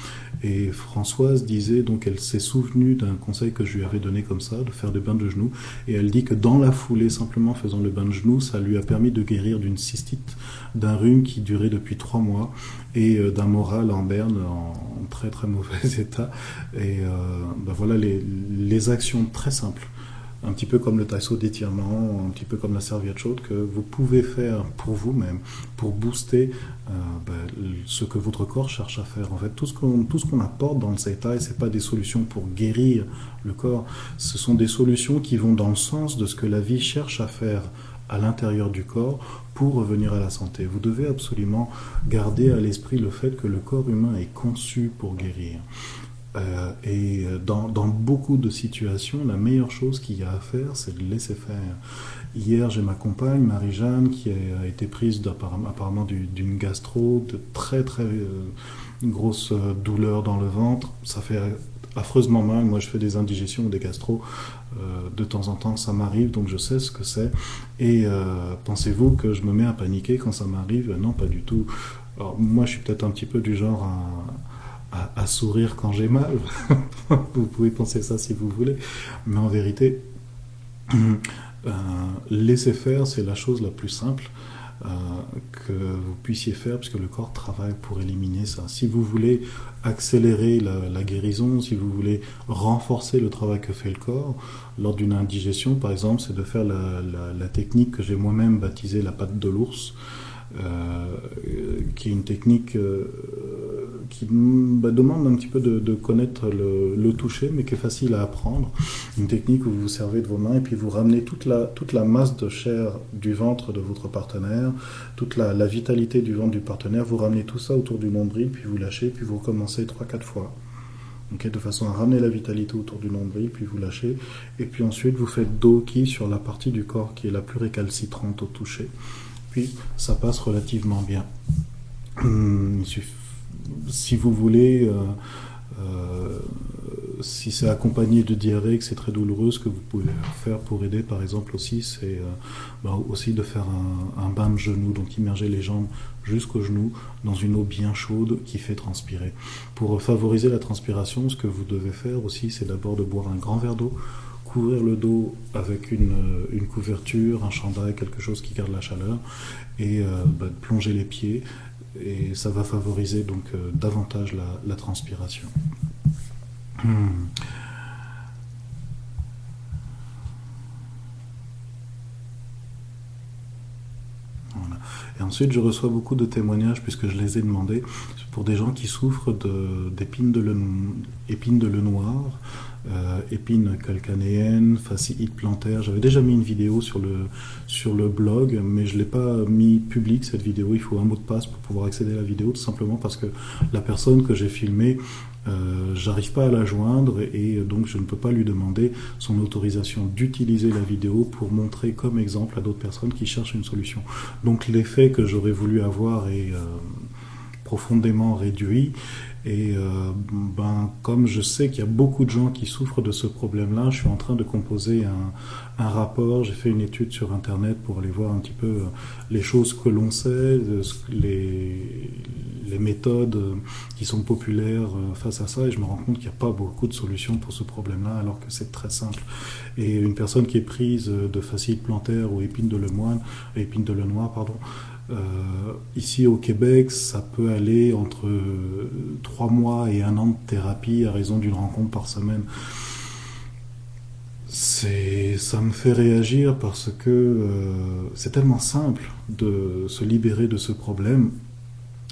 Et 0.43 0.71
Françoise 0.71 1.45
disait, 1.45 1.83
donc 1.83 2.07
elle 2.07 2.19
s'est 2.19 2.39
souvenue 2.39 2.95
d'un 2.95 3.15
conseil 3.15 3.51
que 3.51 3.65
je 3.65 3.77
lui 3.77 3.85
avais 3.85 3.99
donné 3.99 4.23
comme 4.23 4.41
ça, 4.41 4.57
de 4.63 4.71
faire 4.71 4.91
des 4.91 4.99
bains 4.99 5.15
de 5.15 5.29
genoux. 5.29 5.51
Et 5.88 5.93
elle 5.93 6.11
dit 6.11 6.23
que 6.23 6.33
dans 6.33 6.57
la 6.57 6.71
foulée, 6.71 7.09
simplement 7.09 7.53
faisant 7.53 7.79
le 7.79 7.89
bain 7.89 8.05
de 8.05 8.11
genoux, 8.11 8.39
ça 8.39 8.59
lui 8.59 8.77
a 8.77 8.81
permis 8.81 9.11
de 9.11 9.21
guérir 9.21 9.59
d'une 9.59 9.77
cystite, 9.77 10.35
d'un 10.73 10.95
rhume 10.95 11.23
qui 11.23 11.41
durait 11.41 11.69
depuis 11.69 11.97
trois 11.97 12.19
mois, 12.19 12.53
et 12.95 13.17
euh, 13.17 13.31
d'un 13.31 13.45
moral 13.45 13.91
en 13.91 14.03
berne 14.03 14.38
en, 14.47 14.73
très 15.10 15.29
très 15.29 15.47
mauvais 15.47 15.88
état. 15.99 16.31
Et 16.73 16.99
euh, 17.01 17.08
ben 17.58 17.73
voilà 17.73 17.95
les, 17.97 18.23
les 18.49 18.89
actions 18.89 19.25
très 19.25 19.51
simples 19.51 19.88
un 20.47 20.53
petit 20.53 20.65
peu 20.65 20.79
comme 20.79 20.97
le 20.97 21.05
taïso 21.05 21.38
d'étirement, 21.38 22.23
un 22.25 22.29
petit 22.29 22.45
peu 22.45 22.58
comme 22.58 22.73
la 22.73 22.81
serviette 22.81 23.17
chaude, 23.17 23.41
que 23.41 23.53
vous 23.53 23.81
pouvez 23.81 24.21
faire 24.21 24.63
pour 24.77 24.93
vous-même, 24.93 25.39
pour 25.75 25.91
booster 25.91 26.51
euh, 26.89 26.91
ben, 27.25 27.34
ce 27.86 28.05
que 28.05 28.17
votre 28.17 28.45
corps 28.45 28.69
cherche 28.69 28.99
à 28.99 29.03
faire. 29.03 29.34
En 29.34 29.38
fait, 29.38 29.49
tout 29.49 29.65
ce 29.65 29.73
qu'on 29.73 30.05
ce 30.15 30.25
qu'on 30.25 30.41
apporte 30.41 30.79
dans 30.79 30.91
le 30.91 30.97
Seitai, 30.97 31.39
c'est 31.39 31.58
pas 31.58 31.69
des 31.69 31.79
solutions 31.79 32.23
pour 32.23 32.47
guérir 32.47 33.05
le 33.43 33.53
corps, 33.53 33.86
ce 34.17 34.38
sont 34.38 34.53
des 34.53 34.67
solutions 34.67 35.19
qui 35.19 35.38
vont 35.38 35.53
dans 35.53 35.69
le 35.69 35.75
sens 35.75 36.17
de 36.17 36.25
ce 36.25 36.36
que 36.36 36.45
la 36.45 36.60
vie 36.60 36.79
cherche 36.79 37.21
à 37.21 37.27
faire 37.27 37.63
à 38.10 38.18
l'intérieur 38.18 38.70
du 38.70 38.84
corps 38.84 39.20
pour 39.54 39.74
revenir 39.76 40.13
à 40.13 40.20
la 40.20 40.30
santé. 40.30 40.65
Vous 40.65 40.80
devez 40.80 41.08
absolument 41.08 41.70
garder 42.08 42.52
à 42.52 42.58
l'esprit 42.58 42.98
le 42.98 43.10
fait 43.10 43.36
que 43.36 43.48
le 43.48 43.58
corps 43.58 43.89
humain 43.89 44.15
est 44.20 44.34
conçu 44.34 44.91
pour 44.98 45.15
guérir. 45.15 45.60
Euh, 46.36 46.72
et 46.84 47.26
dans, 47.46 47.70
dans, 47.70 47.88
beaucoup 47.88 48.36
de 48.36 48.50
situations, 48.50 49.20
la 49.26 49.38
meilleure 49.38 49.72
chose 49.72 50.02
qu'il 50.02 50.18
y 50.18 50.24
a 50.24 50.32
à 50.32 50.39
faire, 50.39 50.72
c'est 50.74 50.98
de 50.98 51.04
laisser 51.04 51.34
faire. 51.34 51.56
Hier, 52.36 52.70
j'ai 52.70 52.82
ma 52.82 52.94
compagne, 52.94 53.41
Marie-Jeanne, 53.41 54.10
qui 54.10 54.30
a 54.30 54.68
été 54.68 54.88
prise 54.88 55.22
apparemment 55.26 56.06
d'une 56.06 56.58
gastro, 56.58 57.26
de 57.30 57.39
très 57.54 57.84
très 57.84 58.04
euh, 58.04 58.28
grosses 59.02 59.54
euh, 59.54 59.74
douleurs 59.74 60.24
dans 60.24 60.38
le 60.38 60.48
ventre. 60.48 60.91
Ça 61.04 61.22
fait 61.22 61.39
affreusement 61.96 62.44
mal. 62.44 62.65
Moi, 62.65 62.82
je 62.82 62.88
fais 62.88 62.98
des 62.98 63.15
indigestions 63.15 63.63
ou 63.63 63.70
des 63.70 63.80
gastro. 63.80 64.22
De 65.15 65.23
temps 65.23 65.47
en 65.47 65.55
temps, 65.55 65.77
ça 65.77 65.93
m'arrive, 65.93 66.31
donc 66.31 66.47
je 66.47 66.57
sais 66.57 66.79
ce 66.79 66.91
que 66.91 67.03
c'est. 67.03 67.31
Et 67.79 68.05
pensez-vous 68.65 69.11
que 69.11 69.33
je 69.33 69.43
me 69.43 69.53
mets 69.53 69.65
à 69.65 69.73
paniquer 69.73 70.17
quand 70.17 70.31
ça 70.31 70.45
m'arrive? 70.45 70.95
Non, 70.99 71.11
pas 71.11 71.25
du 71.25 71.41
tout. 71.41 71.65
Moi, 72.38 72.65
je 72.65 72.71
suis 72.71 72.79
peut-être 72.81 73.03
un 73.03 73.11
petit 73.11 73.25
peu 73.25 73.39
du 73.39 73.55
genre 73.55 73.83
à 73.83 74.33
à, 75.15 75.27
sourire 75.27 75.75
quand 75.75 75.91
j'ai 75.91 76.07
mal. 76.07 76.38
vous 77.09 77.45
pouvez 77.45 77.71
penser 77.71 78.01
ça 78.01 78.17
si 78.17 78.33
vous 78.33 78.49
voulez. 78.49 78.77
Mais 79.25 79.38
en 79.38 79.47
vérité, 79.47 80.01
euh, 80.93 81.71
laisser 82.29 82.73
faire, 82.73 83.07
c'est 83.07 83.23
la 83.23 83.35
chose 83.35 83.61
la 83.61 83.69
plus 83.69 83.89
simple. 83.89 84.29
Euh, 84.83 84.89
que 85.53 85.71
vous 85.71 86.15
puissiez 86.21 86.51
faire, 86.51 86.77
puisque 86.77 86.99
le 86.99 87.07
corps 87.07 87.31
travaille 87.31 87.75
pour 87.81 88.01
éliminer 88.01 88.45
ça. 88.45 88.63
Si 88.67 88.88
vous 88.88 89.01
voulez 89.01 89.41
accélérer 89.83 90.59
la, 90.59 91.03
guérison, 91.03 91.61
si 91.61 91.75
vous 91.75 91.89
voulez 91.89 92.19
renforcer 92.49 93.21
le 93.21 93.29
travail 93.29 93.61
que 93.61 93.71
fait 93.71 93.89
le 93.89 93.95
corps, 93.95 94.35
lors 94.77 94.93
d'une 94.93 95.13
indigestion, 95.13 95.75
par 95.75 95.91
exemple, 95.91 96.21
c'est 96.21 96.35
de 96.35 96.43
faire 96.43 96.65
la, 96.65 97.47
technique 97.47 97.91
que 97.91 98.03
j'ai 98.03 98.17
moi-même 98.17 98.59
baptisée 98.59 99.01
la 99.01 99.13
patte 99.13 99.39
de 99.39 99.49
l'ours. 99.49 99.93
Euh, 100.63 101.17
qui 101.95 102.09
est 102.09 102.11
une 102.11 102.23
technique 102.23 102.75
euh, 102.75 103.11
qui 104.10 104.28
bah, 104.30 104.91
demande 104.91 105.28
un 105.28 105.36
petit 105.36 105.48
peu 105.48 105.60
de, 105.60 105.94
connaître 105.94 106.50
le, 106.50 107.12
toucher, 107.13 107.50
mais 107.54 107.63
qui 107.63 107.76
est 107.76 107.78
facile 107.78 108.13
à 108.13 108.22
apprendre. 108.22 108.72
Une 109.18 109.28
technique 109.28 109.65
où 109.65 109.70
vous 109.70 109.82
vous 109.84 109.88
servez 109.88 110.22
de 110.22 110.28
vos 110.28 110.38
mains 110.38 110.56
et 110.56 110.60
puis 110.60 110.76
vous 110.76 110.89
ramenez 110.89 111.24
toute 111.24 111.46
la, 111.46 111.65
toute 111.65 111.94
la 111.94 112.04
masse 112.04 112.36
de 112.38 112.50
chair 112.50 112.94
du 113.13 113.34
ventre 113.34 113.72
de 113.72 113.80
votre 113.80 114.08
partenaire, 114.08 114.72
toute 115.15 115.38
la, 115.38 115.54
vitalité 115.65 116.22
du 116.22 116.34
ventre 116.34 116.52
du 116.52 116.60
partenaire, 116.60 117.06
vous 117.06 117.18
ramenez 117.18 117.44
tout 117.44 117.60
ça 117.60 117.76
autour 117.76 117.98
du 117.98 118.08
nombril, 118.08 118.50
puis 118.50 118.63
vous 118.65 118.78
lâchez, 118.78 119.10
puis 119.10 119.26
vous 119.26 119.38
recommencez 119.38 119.86
3-4 119.86 120.22
fois. 120.22 120.54
de 121.32 121.60
façon 121.60 121.88
à 121.88 121.91
ramener 121.91 122.20
la 122.20 122.30
vitalité 122.30 122.76
autour 122.76 123.00
du 123.00 123.10
nombril, 123.10 123.50
puis 123.50 123.65
vous 123.65 123.78
lâchez. 123.78 124.18
Et 124.60 124.65
puis 124.65 124.84
ensuite, 124.84 125.15
vous 125.15 125.26
faites 125.26 125.60
doki 125.60 126.06
sur 126.06 126.28
la 126.28 126.38
partie 126.38 126.72
du 126.72 126.84
corps 126.84 127.13
qui 127.15 127.28
est 127.28 127.32
la 127.32 127.41
plus 127.41 127.60
récalcitrante 127.60 128.41
au 128.44 128.46
toucher 128.46 128.89
ça 129.98 130.15
passe 130.15 130.39
relativement 130.39 131.02
bien. 131.02 131.26
Hum, 132.24 132.84
si 133.89 134.15
vous 134.15 134.32
voulez, 134.32 134.88
euh, 134.88 134.93
euh, 135.80 136.39
si 137.21 137.51
c'est 137.51 137.69
accompagné 137.69 138.23
de 138.23 138.36
diarrhée, 138.36 138.78
que 138.78 138.84
c'est 138.84 138.95
très 138.95 139.12
douloureux, 139.12 139.51
ce 139.51 139.60
que 139.60 139.69
vous 139.69 139.82
pouvez 139.89 140.06
faire 140.43 140.60
pour 140.60 140.84
aider, 140.84 141.04
par 141.04 141.21
exemple, 141.21 141.56
aussi, 141.56 141.82
c'est 141.82 142.19
euh, 142.19 142.32
bah, 142.84 142.97
aussi 143.10 143.34
de 143.34 143.41
faire 143.41 143.65
un, 144.17 144.30
bain 144.30 144.49
de 144.49 144.58
genoux, 144.58 144.91
donc 144.91 145.17
immerger 145.17 145.49
les 145.49 145.62
jambes 145.62 145.88
jusqu'aux 146.23 146.62
genoux 146.62 146.91
dans 147.23 147.36
une 147.36 147.56
eau 147.56 147.63
bien 147.63 147.93
chaude 147.93 148.39
qui 148.45 148.58
fait 148.58 148.75
transpirer. 148.75 149.34
Pour 149.75 150.01
favoriser 150.01 150.49
la 150.49 150.60
transpiration, 150.60 151.30
ce 151.30 151.36
que 151.36 151.47
vous 151.47 151.63
devez 151.63 151.91
faire 151.91 152.23
aussi, 152.23 152.51
c'est 152.51 152.65
d'abord 152.65 152.95
de 152.95 153.04
boire 153.04 153.28
un 153.28 153.36
grand 153.36 153.58
verre 153.58 153.75
d'eau 153.75 153.93
couvrir 154.56 154.84
le 154.84 154.95
dos 154.95 155.36
avec 155.54 155.91
une, 155.91 156.15
couverture, 156.73 157.43
un 157.43 157.49
chandail, 157.49 157.93
quelque 157.93 158.21
chose 158.21 158.41
qui 158.41 158.54
garde 158.54 158.71
la 158.71 158.80
chaleur, 158.80 159.17
et 159.80 159.99
euh, 159.99 160.23
bah, 160.25 160.45
plonger 160.62 160.93
les 160.93 161.04
pieds, 161.04 161.43
et 161.99 162.36
ça 162.36 162.49
va 162.49 162.63
favoriser 162.63 163.23
donc 163.23 163.43
euh, 163.53 163.71
davantage 163.73 164.36
la, 164.65 164.75
transpiration. 164.75 165.47
Hmm. 166.84 167.27
Et 175.17 175.23
ensuite, 175.23 175.53
je 175.53 175.60
reçois 175.62 175.89
beaucoup 175.89 176.15
de 176.15 176.25
témoignages, 176.25 176.81
puisque 176.84 177.08
je 177.08 177.17
les 177.17 177.38
ai 177.38 177.41
demandés, 177.41 177.84
pour 178.31 178.43
des 178.43 178.58
gens 178.58 178.71
qui 178.71 178.88
souffrent 178.88 179.31
d'épines 179.31 180.34
de, 180.34 180.41
de, 180.41 181.58
de 181.58 181.67
le 181.67 181.81
noir, 181.81 182.38
euh, 182.91 183.19
épines 183.32 183.78
calcanéennes, 183.84 184.78
fasciite 184.78 185.34
plantaire. 185.34 185.82
J'avais 185.82 186.00
déjà 186.00 186.21
mis 186.21 186.34
une 186.34 186.43
vidéo 186.43 186.82
sur 186.82 187.00
le, 187.00 187.28
sur 187.67 187.93
le 187.93 188.08
blog, 188.08 188.60
mais 188.63 188.86
je 188.86 188.93
ne 188.93 189.00
l'ai 189.00 189.06
pas 189.06 189.43
mis 189.48 189.80
public 189.80 190.24
cette 190.24 190.41
vidéo. 190.41 190.69
Il 190.74 190.82
faut 190.82 191.00
un 191.00 191.04
mot 191.04 191.15
de 191.15 191.21
passe 191.21 191.48
pour 191.48 191.60
pouvoir 191.60 191.88
accéder 191.88 192.13
à 192.13 192.17
la 192.17 192.21
vidéo, 192.21 192.52
tout 192.52 192.62
simplement 192.62 192.95
parce 192.95 193.17
que 193.17 193.28
la 193.74 193.82
personne 193.82 194.24
que 194.24 194.34
j'ai 194.34 194.50
filmée, 194.50 194.98
euh, 195.48 195.93
j'arrive 195.93 196.32
pas 196.32 196.45
à 196.45 196.50
la 196.50 196.65
joindre 196.65 197.21
et 197.21 197.58
donc 197.58 197.86
je 197.86 198.00
ne 198.00 198.04
peux 198.04 198.15
pas 198.15 198.32
lui 198.32 198.43
demander 198.43 198.91
son 199.19 199.39
autorisation 199.39 200.06
d'utiliser 200.06 200.69
la 200.69 200.80
vidéo 200.80 201.24
pour 201.24 201.52
montrer 201.52 201.91
comme 201.91 202.17
exemple 202.17 202.58
à 202.58 202.62
d'autres 202.62 202.80
personnes 202.80 203.13
qui 203.13 203.28
cherchent 203.28 203.54
une 203.54 203.63
solution. 203.63 204.02
Donc 204.43 204.67
l'effet 204.67 205.12
que 205.12 205.26
j'aurais 205.26 205.52
voulu 205.52 205.82
avoir 205.82 206.30
est 206.30 206.52
euh, 206.52 206.65
profondément 207.63 208.36
réduit 208.36 208.93
et 209.45 209.75
euh, 209.75 210.12
ben, 210.31 210.91
comme 211.03 211.27
je 211.27 211.39
sais 211.41 211.69
qu'il 211.69 211.79
y 211.79 211.84
a 211.84 211.86
beaucoup 211.86 212.25
de 212.25 212.31
gens 212.31 212.49
qui 212.49 212.65
souffrent 212.65 213.03
de 213.03 213.12
ce 213.12 213.27
problème-là, 213.27 213.91
je 213.91 213.99
suis 213.99 214.08
en 214.08 214.15
train 214.15 214.36
de 214.36 214.43
composer 214.43 215.05
un, 215.05 215.88
rapport. 215.88 216.43
J'ai 216.43 216.53
fait 216.53 216.69
une 216.69 216.81
étude 216.81 217.12
sur 217.12 217.31
Internet 217.31 217.77
pour 217.84 217.99
aller 217.99 218.10
voir 218.10 218.34
un 218.34 218.39
petit 218.39 218.53
peu 218.53 218.65
euh, 218.65 218.86
les 219.29 219.43
choses 219.43 219.73
que 219.73 219.88
l'on 219.89 220.10
sait, 220.10 220.60
les, 221.10 222.10
les 222.65 222.79
méthodes 222.79 223.36
euh, 223.36 223.53
qui 223.95 224.05
sont 224.05 224.23
populaires 224.23 224.89
face 225.13 225.41
à 225.41 225.47
ça. 225.47 225.67
Et 225.67 225.71
je 225.71 225.79
me 225.79 225.86
rends 225.86 225.97
compte 225.97 226.15
qu'il 226.15 226.27
n'y 226.27 226.34
a 226.34 226.39
pas 226.39 226.51
beaucoup 226.51 226.88
de 226.88 226.93
solutions 226.93 227.38
pour 227.38 227.53
ce 227.53 227.63
problème-là, 227.63 228.17
alors 228.17 228.39
que 228.39 228.47
c'est 228.49 228.71
très 228.71 228.89
simple. 228.89 229.23
Et 229.77 229.95
une 229.97 230.15
personne 230.15 230.47
qui 230.47 230.58
est 230.58 230.62
prise 230.62 231.08
de 231.08 231.41
facile 231.41 231.77
plantaire 231.77 232.34
ou 232.34 232.41
épine 232.41 232.67
de 232.67 232.77
lemoine, 232.77 233.19
épine 233.55 233.84
de 233.84 233.93
lenoir, 233.93 234.31
pardon, 234.31 234.55
euh, 234.55 234.94
ici 235.96 236.26
au 236.28 236.38
Québec, 236.38 236.91
ça 236.91 237.22
peut 237.22 237.52
aller 237.52 237.94
entre 237.94 238.28
trois 239.24 239.50
mois 239.50 239.91
et 239.91 240.02
un 240.02 240.18
an 240.18 240.28
de 240.28 240.36
thérapie 240.48 241.06
à 241.06 241.12
raison 241.12 241.38
d'une 241.38 241.54
rencontre 241.54 241.91
par 241.91 242.08
semaine. 242.08 242.44
c'est, 244.56 245.38
ça 245.38 245.60
me 245.60 245.72
fait 245.72 245.91
réagir 245.91 246.58
parce 246.58 246.89
que 246.98 247.10
euh, 247.10 248.08
c'est 248.15 248.32
tellement 248.32 248.60
simple 248.60 249.12
de 249.28 249.86
se 249.89 250.06
libérer 250.06 250.48
de 250.48 250.56
ce 250.56 250.72
problème. 250.72 251.32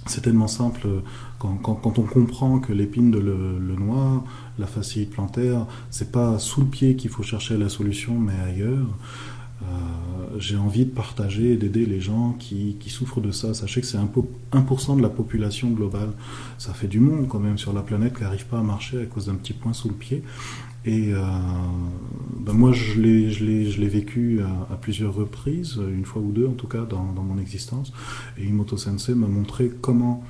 C'est 0.08 0.22
tellement 0.22 0.50
simple 0.50 0.88
quand, 1.40 1.98
on 1.98 2.04
comprend 2.04 2.60
que 2.60 2.74
l'épine 2.74 3.12
de 3.12 3.20
le, 3.20 3.76
noir, 3.78 4.24
la 4.60 4.68
fasciite 4.68 5.12
plantaire, 5.12 5.66
c'est 5.90 6.12
pas 6.12 6.38
sous 6.40 6.62
le 6.62 6.68
pied 6.68 6.96
qu'il 6.98 7.10
faut 7.10 7.24
chercher 7.24 7.58
la 7.58 7.70
solution, 7.70 8.20
mais 8.20 8.34
ailleurs. 8.46 8.88
Euh, 9.64 10.38
j'ai 10.40 10.58
envie 10.58 10.86
de 10.86 10.92
partager 10.92 11.54
et 11.54 11.58
d'aider 11.58 11.86
les 11.86 12.02
gens 12.02 12.36
qui, 12.40 12.78
qui, 12.80 12.90
souffrent 12.90 13.22
de 13.22 13.32
ça. 13.32 13.54
Sachez 13.54 13.82
que 13.82 13.88
c'est 13.88 13.98
1% 13.98 14.98
de 14.98 15.02
la 15.02 15.10
population 15.10 15.70
globale. 15.70 16.10
Ça 16.58 16.74
fait 16.74 16.88
du 16.88 17.00
monde 17.00 17.28
quand 17.28 17.40
même 17.40 17.58
sur 17.58 17.74
la 17.74 17.82
planète 17.82 18.16
qui 18.16 18.24
n'arrive 18.24 18.46
pas 18.48 18.60
à 18.60 18.64
marcher 18.64 19.02
à 19.02 19.06
cause 19.06 19.28
d'un 19.28 19.36
petit 19.36 19.54
point 19.54 19.74
sous 19.74 19.90
le 19.90 19.94
pied. 19.94 20.24
Et 20.86 21.14
euh, 21.14 21.22
ben 22.40 22.54
moi, 22.54 22.74
je 22.74 23.00
l'ai, 23.00 23.32
je 23.32 23.46
l'ai, 23.46 23.72
je 23.72 23.80
l'ai 23.80 23.88
vécu 23.88 24.42
à, 24.42 24.76
plusieurs 24.76 25.14
reprises, 25.14 25.78
une 25.78 26.04
fois 26.04 26.22
ou 26.22 26.32
deux 26.32 26.48
en 26.48 26.54
tout 26.54 26.68
cas 26.68 26.84
dans, 26.84 27.14
dans 27.14 27.24
mon 27.24 27.38
existence. 27.38 27.94
Et 28.38 28.46
Imoto 28.46 28.76
Sensei 28.76 29.16
m'a 29.16 29.28
montré 29.28 29.72
comment 29.82 30.24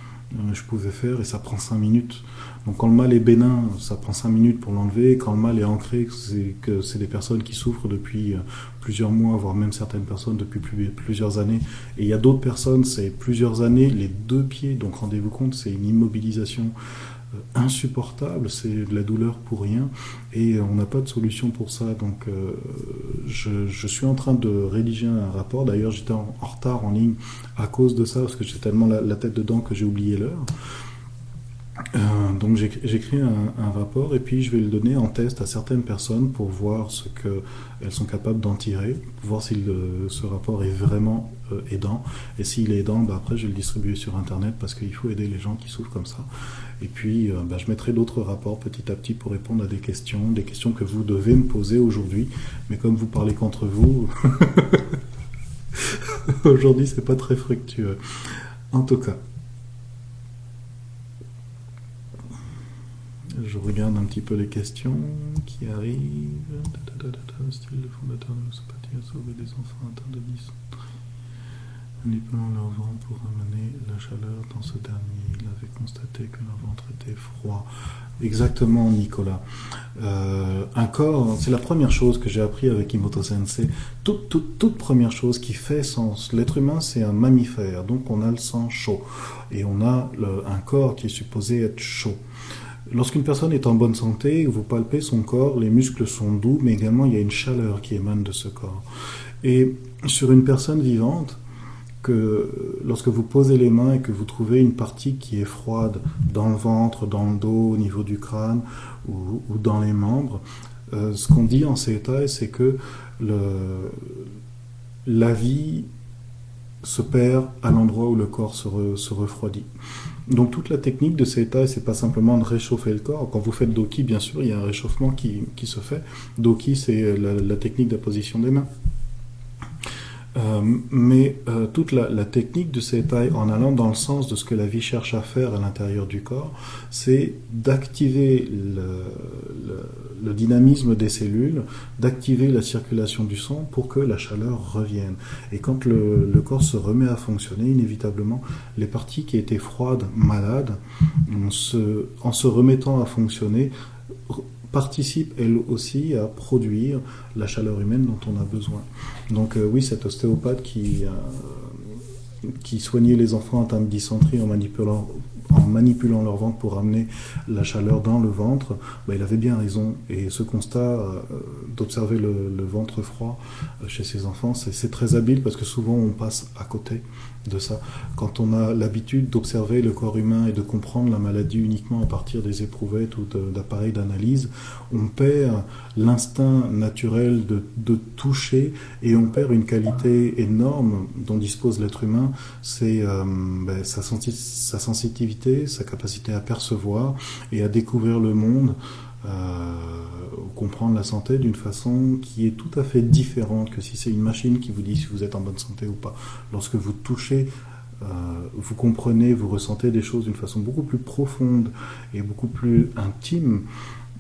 je 0.54 0.64
pouvais 0.64 0.90
faire 0.90 1.20
et 1.22 1.24
ça 1.24 1.40
prend 1.40 1.58
5 1.58 1.78
minutes. 1.78 2.24
Donc 2.66 2.78
quand 2.78 2.88
le 2.88 2.94
mal 2.94 3.14
est 3.14 3.20
bénin, 3.20 3.64
ça 3.80 3.96
prend 3.96 4.14
5 4.14 4.30
minutes 4.30 4.60
pour 4.60 4.72
l'enlever. 4.74 5.18
Quand 5.18 5.34
le 5.34 5.38
mal 5.38 5.60
est 5.60 5.64
ancré, 5.64 6.08
c'est 6.10 6.56
que 6.62 6.82
c'est 6.82 7.00
des 7.00 7.08
personnes 7.08 7.44
qui 7.44 7.54
souffrent 7.54 7.88
depuis 7.88 8.34
euh, 8.34 8.40
plusieurs 8.82 9.12
mois, 9.12 9.38
voire 9.38 9.54
même 9.54 9.72
certaines 9.72 10.06
personnes 10.06 10.38
depuis 10.38 10.60
plusieurs 10.90 11.40
années. 11.40 11.60
Et 11.98 12.04
il 12.04 12.08
y 12.08 12.14
a 12.14 12.18
d'autres 12.18 12.40
personnes, 12.40 12.84
c'est 12.84 13.10
plusieurs 13.10 13.62
années, 13.62 13.90
les 13.90 14.08
deux 14.08 14.44
pieds. 14.44 14.76
Donc 14.76 14.96
rendez-vous 14.96 15.30
compte, 15.30 15.56
c'est 15.56 15.72
une 15.72 15.86
immobilisation 15.86 16.64
euh, 16.64 17.13
insupportable, 17.56 18.50
c'est 18.50 18.86
de 18.86 18.96
la 18.96 19.04
douleur 19.04 19.38
pour 19.38 19.62
rien, 19.62 19.90
et 20.34 20.60
on 20.60 20.76
n'a 20.76 20.86
pas 20.86 21.02
de 21.02 21.08
solution 21.08 21.50
pour 21.50 21.72
ça. 21.72 21.86
Donc 21.94 22.28
euh, 22.28 22.54
je, 23.28 23.88
suis 23.88 24.06
en 24.06 24.16
train 24.16 24.34
de 24.34 24.50
rédiger 24.50 25.08
un 25.08 25.30
rapport, 25.32 25.66
d'ailleurs 25.66 25.92
j'étais 25.92 26.14
en, 26.14 26.34
retard 26.42 26.86
en 26.86 26.92
ligne 26.92 27.16
à 27.58 27.68
cause 27.68 27.96
de 27.96 28.06
ça, 28.06 28.22
parce 28.22 28.36
que 28.36 28.44
j'ai 28.44 28.58
tellement 28.60 28.88
la, 28.88 29.16
tête 29.16 29.34
dedans 29.34 29.60
que 29.60 29.76
j'ai 29.76 29.86
oublié 29.86 30.18
l'heure. 30.18 30.46
Euh, 31.96 32.00
donc 32.40 32.56
j'écris 32.56 33.20
un, 33.20 33.52
un, 33.58 33.72
rapport 33.72 34.14
et 34.14 34.20
puis 34.20 34.44
je 34.44 34.52
vais 34.52 34.60
le 34.60 34.68
donner 34.68 34.96
en 34.96 35.08
test 35.08 35.42
à 35.42 35.48
certaines 35.48 35.82
personnes 35.82 36.32
pour 36.32 36.48
voir 36.48 36.92
ce 36.92 37.10
qu'elles 37.10 37.92
sont 37.92 38.06
capables 38.06 38.40
d'en 38.40 38.56
tirer, 38.56 38.96
pour 39.22 39.30
voir 39.30 39.42
si 39.42 39.58
ce 40.08 40.26
rapport 40.28 40.64
est 40.64 40.70
vraiment 40.70 41.32
aidant. 41.72 42.04
Et 42.40 42.44
s'il 42.44 42.72
est 42.72 42.80
aidant, 42.80 43.00
bah, 43.00 43.16
après 43.18 43.38
je 43.38 43.44
vais 43.44 43.50
le 43.50 43.56
distribuer 43.56 43.96
sur 43.96 44.18
Internet 44.18 44.56
parce 44.60 44.76
qu'il 44.76 44.94
faut 44.94 45.10
aider 45.10 45.28
les 45.28 45.40
gens 45.40 45.56
qui 45.56 45.70
souffrent 45.70 45.92
comme 45.92 46.06
ça. 46.06 46.26
Et 46.82 46.88
puis, 46.88 47.32
euh, 47.32 47.42
bah, 47.44 47.58
je 47.58 47.70
mettrai 47.70 47.94
d'autres 47.94 48.22
rapports 48.22 48.60
petit 48.60 48.92
à 48.92 48.96
petit 48.96 49.14
pour 49.14 49.32
répondre 49.32 49.64
à 49.64 49.68
des 49.68 49.78
questions, 49.78 50.32
des 50.32 50.44
questions 50.44 50.72
que 50.72 50.84
vous 50.84 51.04
devez 51.04 51.36
me 51.36 51.44
poser 51.44 51.78
aujourd'hui. 51.78 52.30
Mais 52.70 52.78
comme 52.78 52.96
vous 52.96 53.08
parlez 53.08 53.34
qu'entre 53.34 53.66
vous, 53.66 54.10
aujourd'hui, 56.46 56.88
c'est 56.88 57.06
pas 57.06 57.16
très 57.16 57.36
fructueux. 57.36 57.98
En 58.72 58.82
tout 58.82 58.98
cas, 58.98 59.18
je 63.46 63.58
regarde 63.58 63.98
un 63.98 64.06
petit 64.06 64.22
peu 64.22 64.36
les 64.36 64.48
questions 64.48 64.98
qui 65.46 65.68
arrivent. 65.68 66.00
Style 67.52 67.82
le 67.84 67.90
fondateur 67.90 68.36
de 68.36 68.98
a 68.98 69.02
sauvé 69.02 69.34
des 69.34 69.52
enfants 69.54 69.92
atteints 69.92 70.10
de 70.12 70.20
manipulant 72.06 72.50
leur 72.56 72.70
ventre 72.70 73.06
pour 73.06 73.18
ramener 73.18 73.74
la 73.88 74.00
chaleur 74.00 74.44
dans 74.54 74.62
ce 74.62 74.78
dernier. 74.78 75.23
Avait 75.64 75.72
constaté 75.80 76.24
que 76.26 76.40
leur 76.40 76.58
ventre 76.68 76.84
était 77.00 77.16
froid. 77.16 77.66
Exactement, 78.22 78.90
Nicolas. 78.90 79.42
Euh, 80.02 80.66
un 80.76 80.86
corps, 80.88 81.38
c'est 81.40 81.52
la 81.52 81.58
première 81.58 81.92
chose 81.92 82.20
que 82.20 82.28
j'ai 82.28 82.42
appris 82.42 82.70
avec 82.70 82.94
Imoto 82.94 83.24
Sensei. 83.24 83.70
Toute, 84.04 84.28
toute, 84.28 84.58
toute 84.58 84.78
première 84.78 85.14
chose 85.14 85.40
qui 85.40 85.54
fait 85.54 85.84
sens. 85.84 86.34
L'être 86.34 86.58
humain, 86.58 86.82
c'est 86.82 87.02
un 87.02 87.14
mammifère, 87.14 87.86
donc 87.86 88.10
on 88.10 88.22
a 88.22 88.30
le 88.30 88.38
sang 88.38 88.70
chaud. 88.70 89.04
Et 89.52 89.64
on 89.64 89.82
a 89.82 90.12
un 90.48 90.58
corps 90.60 90.98
qui 90.98 91.06
est 91.06 91.10
supposé 91.10 91.62
être 91.62 91.80
chaud. 91.80 92.18
Lorsqu'une 92.92 93.24
personne 93.24 93.54
est 93.54 93.66
en 93.66 93.74
bonne 93.74 93.96
santé, 93.96 94.46
vous 94.46 94.64
palpez 94.64 95.00
son 95.00 95.22
corps, 95.22 95.58
les 95.58 95.70
muscles 95.70 96.06
sont 96.08 96.34
doux, 96.34 96.60
mais 96.62 96.74
également 96.74 97.06
il 97.06 97.14
y 97.14 97.18
a 97.18 97.22
une 97.22 97.32
chaleur 97.32 97.82
qui 97.82 97.96
émane 97.96 98.24
de 98.24 98.34
ce 98.34 98.50
corps. 98.50 98.84
Et 99.46 99.76
sur 100.08 100.32
une 100.34 100.44
personne 100.44 100.82
vivante, 100.82 101.38
que 102.04 102.78
lorsque 102.86 103.08
vous 103.08 103.24
posez 103.24 103.58
les 103.58 103.70
mains 103.70 103.94
et 103.94 104.00
que 104.00 104.12
vous 104.12 104.26
trouvez 104.26 104.60
une 104.60 104.74
partie 104.74 105.16
qui 105.16 105.42
est 105.42 105.46
froide 105.46 106.00
dans 106.32 106.50
le 106.50 106.56
ventre, 106.56 107.08
dans 107.08 107.32
le 107.32 107.38
dos, 107.38 107.72
au 107.72 107.78
niveau 107.78 108.04
du 108.04 108.20
crâne 108.20 108.62
ou, 109.08 109.42
dans 109.58 109.80
les 109.80 109.94
membres, 109.94 110.42
euh, 110.92 111.14
ce 111.14 111.34
qu'on 111.34 111.46
dit 111.46 111.66
en 111.66 111.76
états, 111.76 112.28
c'est 112.28 112.50
que 112.50 112.78
la 115.08 115.34
vie 115.34 115.86
se 116.84 117.02
perd 117.02 117.48
à 117.62 117.72
l'endroit 117.72 118.10
où 118.10 118.16
le 118.16 118.26
corps 118.26 118.54
se, 118.54 118.68
refroidit. 119.14 119.64
Donc 120.30 120.52
toute 120.52 120.70
la 120.70 120.78
technique 120.78 121.16
de 121.16 121.26
états, 121.40 121.68
c'est 121.68 121.86
pas 121.86 121.94
simplement 121.94 122.38
de 122.38 122.44
réchauffer 122.44 122.92
le 122.92 123.00
corps. 123.00 123.30
Quand 123.32 123.40
vous 123.40 123.54
faites 123.54 123.74
Doki, 123.74 124.04
bien 124.04 124.20
sûr, 124.20 124.44
il 124.44 124.50
y 124.50 124.52
a 124.52 124.60
un 124.60 124.64
réchauffement 124.64 125.12
qui, 125.12 125.44
qui 125.56 125.68
se 125.68 125.80
fait. 125.80 126.02
Doki, 126.38 126.76
c'est 126.76 127.18
la, 127.18 127.34
la 127.34 127.56
technique 127.56 127.88
de 127.88 127.96
la 127.96 128.02
position 128.02 128.40
des 128.40 128.52
mains. 128.52 128.68
Euh, 130.36 130.62
mais 130.90 131.38
euh, 131.48 131.68
toute 131.68 131.92
la, 131.92 132.26
technique 132.26 132.72
de 132.72 132.80
ces 132.80 133.04
tailles, 133.04 133.32
en 133.36 133.50
allant 133.50 133.72
dans 133.72 133.88
le 133.88 133.94
sens 133.94 134.28
de 134.28 134.36
ce 134.36 134.44
que 134.44 134.56
la 134.56 134.66
vie 134.66 134.82
cherche 134.82 135.14
à 135.14 135.22
faire 135.22 135.54
à 135.54 135.60
l'intérieur 135.60 136.08
du 136.08 136.22
corps, 136.22 136.52
c'est 136.90 137.36
d'activer 137.52 138.50
le, 138.52 140.34
dynamisme 140.34 140.96
des 140.96 141.10
cellules, 141.10 141.62
d'activer 142.00 142.48
la 142.48 142.64
circulation 142.64 143.24
du 143.24 143.38
sang 143.38 143.68
pour 143.72 143.88
que 143.88 144.00
la 144.00 144.18
chaleur 144.18 144.74
revienne. 144.74 145.14
Et 145.52 145.60
quand 145.60 145.86
le, 145.86 146.42
corps 146.44 146.64
se 146.64 146.78
remet 146.78 147.08
à 147.08 147.16
fonctionner, 147.16 147.70
inévitablement, 147.70 148.42
les 148.78 148.88
parties 148.88 149.26
qui 149.26 149.38
étaient 149.38 149.60
froides, 149.60 150.06
malades, 150.16 150.76
en 151.32 151.52
se 151.52 152.48
remettant 152.48 153.00
à 153.02 153.06
fonctionner, 153.06 153.72
participe 154.74 155.36
elle 155.40 155.58
aussi 155.70 156.16
à 156.16 156.26
produire 156.26 157.00
la 157.38 157.48
chaleur 157.48 157.80
humaine 157.80 158.06
dont 158.06 158.20
on 158.28 158.42
a 158.42 158.44
besoin. 158.44 158.82
Donc 159.30 159.56
euh, 159.56 159.70
oui, 159.72 159.82
cet 159.82 160.06
ostéopathe 160.06 160.64
qui, 160.64 161.06
euh, 161.06 162.50
qui 162.64 162.80
soignait 162.80 163.16
les 163.16 163.34
enfants 163.36 163.64
atteints 163.64 163.80
de 163.80 163.86
dysenterie 163.86 164.42
en 164.42 164.48
manipulant, 164.48 165.08
en 165.52 165.62
manipulant 165.62 166.24
leur 166.24 166.38
ventre 166.38 166.58
pour 166.58 166.80
amener 166.80 167.08
la 167.48 167.62
chaleur 167.64 168.02
dans 168.02 168.20
le 168.20 168.30
ventre, 168.30 168.76
bah, 169.08 169.14
il 169.16 169.22
avait 169.22 169.38
bien 169.38 169.58
raison. 169.58 169.94
Et 170.10 170.32
ce 170.32 170.42
constat 170.42 170.80
euh, 170.80 171.22
d'observer 171.78 172.18
le, 172.18 172.52
le, 172.58 172.64
ventre 172.64 173.04
froid 173.04 173.40
chez 173.88 174.04
ces 174.04 174.26
enfants, 174.26 174.56
c'est 174.56 174.90
très 174.90 175.14
habile 175.14 175.44
parce 175.44 175.56
que 175.56 175.66
souvent 175.66 175.94
on 175.94 176.10
passe 176.10 176.50
à 176.58 176.64
côté 176.64 177.04
de 177.50 177.60
ça. 177.60 177.82
Quand 178.16 178.40
on 178.40 178.54
a 178.54 178.74
l'habitude 178.74 179.30
d'observer 179.30 179.82
le 179.82 179.92
corps 179.92 180.18
humain 180.18 180.48
et 180.48 180.52
de 180.52 180.62
comprendre 180.62 181.12
la 181.12 181.20
maladie 181.20 181.60
uniquement 181.60 182.02
à 182.02 182.06
partir 182.06 182.42
des 182.42 182.64
éprouvettes 182.64 183.18
ou 183.18 183.26
d'appareils 183.54 183.92
d'analyse, 183.92 184.50
on 184.94 185.08
perd 185.08 185.64
l'instinct 185.98 186.70
naturel 186.72 187.46
de, 187.46 187.64
toucher 188.16 188.74
et 189.02 189.16
on 189.16 189.28
perd 189.28 189.52
une 189.52 189.66
qualité 189.66 190.42
énorme 190.42 191.08
dont 191.16 191.38
dispose 191.38 191.80
l'être 191.80 192.04
humain, 192.04 192.32
c'est 192.62 193.02
euh, 193.02 193.24
ben, 193.26 193.84
sa, 193.84 194.02
sa 194.02 194.80
sensitivité, 194.80 195.68
sa 195.68 195.84
capacité 195.84 196.34
à 196.34 196.40
percevoir 196.40 197.16
et 197.52 197.64
à 197.64 197.68
découvrir 197.68 198.20
le 198.20 198.34
monde. 198.34 198.76
Euh, 199.26 199.74
comprendre 200.56 200.96
la 200.96 201.04
santé 201.04 201.38
d'une 201.38 201.56
façon 201.56 202.20
qui 202.22 202.46
est 202.46 202.52
tout 202.52 202.80
à 202.80 202.84
fait 202.84 203.02
différente 203.02 203.70
que 203.70 203.82
si 203.82 203.98
c'est 203.98 204.12
une 204.12 204.22
machine 204.22 204.60
qui 204.60 204.72
vous 204.72 204.82
dit 204.82 204.96
si 204.96 205.06
vous 205.06 205.24
êtes 205.24 205.36
en 205.36 205.42
bonne 205.42 205.58
santé 205.58 205.88
ou 205.88 205.94
pas. 205.94 206.16
Lorsque 206.52 206.76
vous 206.76 206.92
touchez, 206.92 207.50
euh, 208.02 208.06
vous 208.54 208.76
comprenez, 208.76 209.34
vous 209.34 209.48
ressentez 209.48 209.92
des 209.92 210.02
choses 210.02 210.26
d'une 210.26 210.36
façon 210.36 210.60
beaucoup 210.60 210.84
plus 210.84 210.98
profonde 210.98 211.72
et 212.14 212.22
beaucoup 212.22 212.48
plus 212.48 212.90
intime 212.98 213.64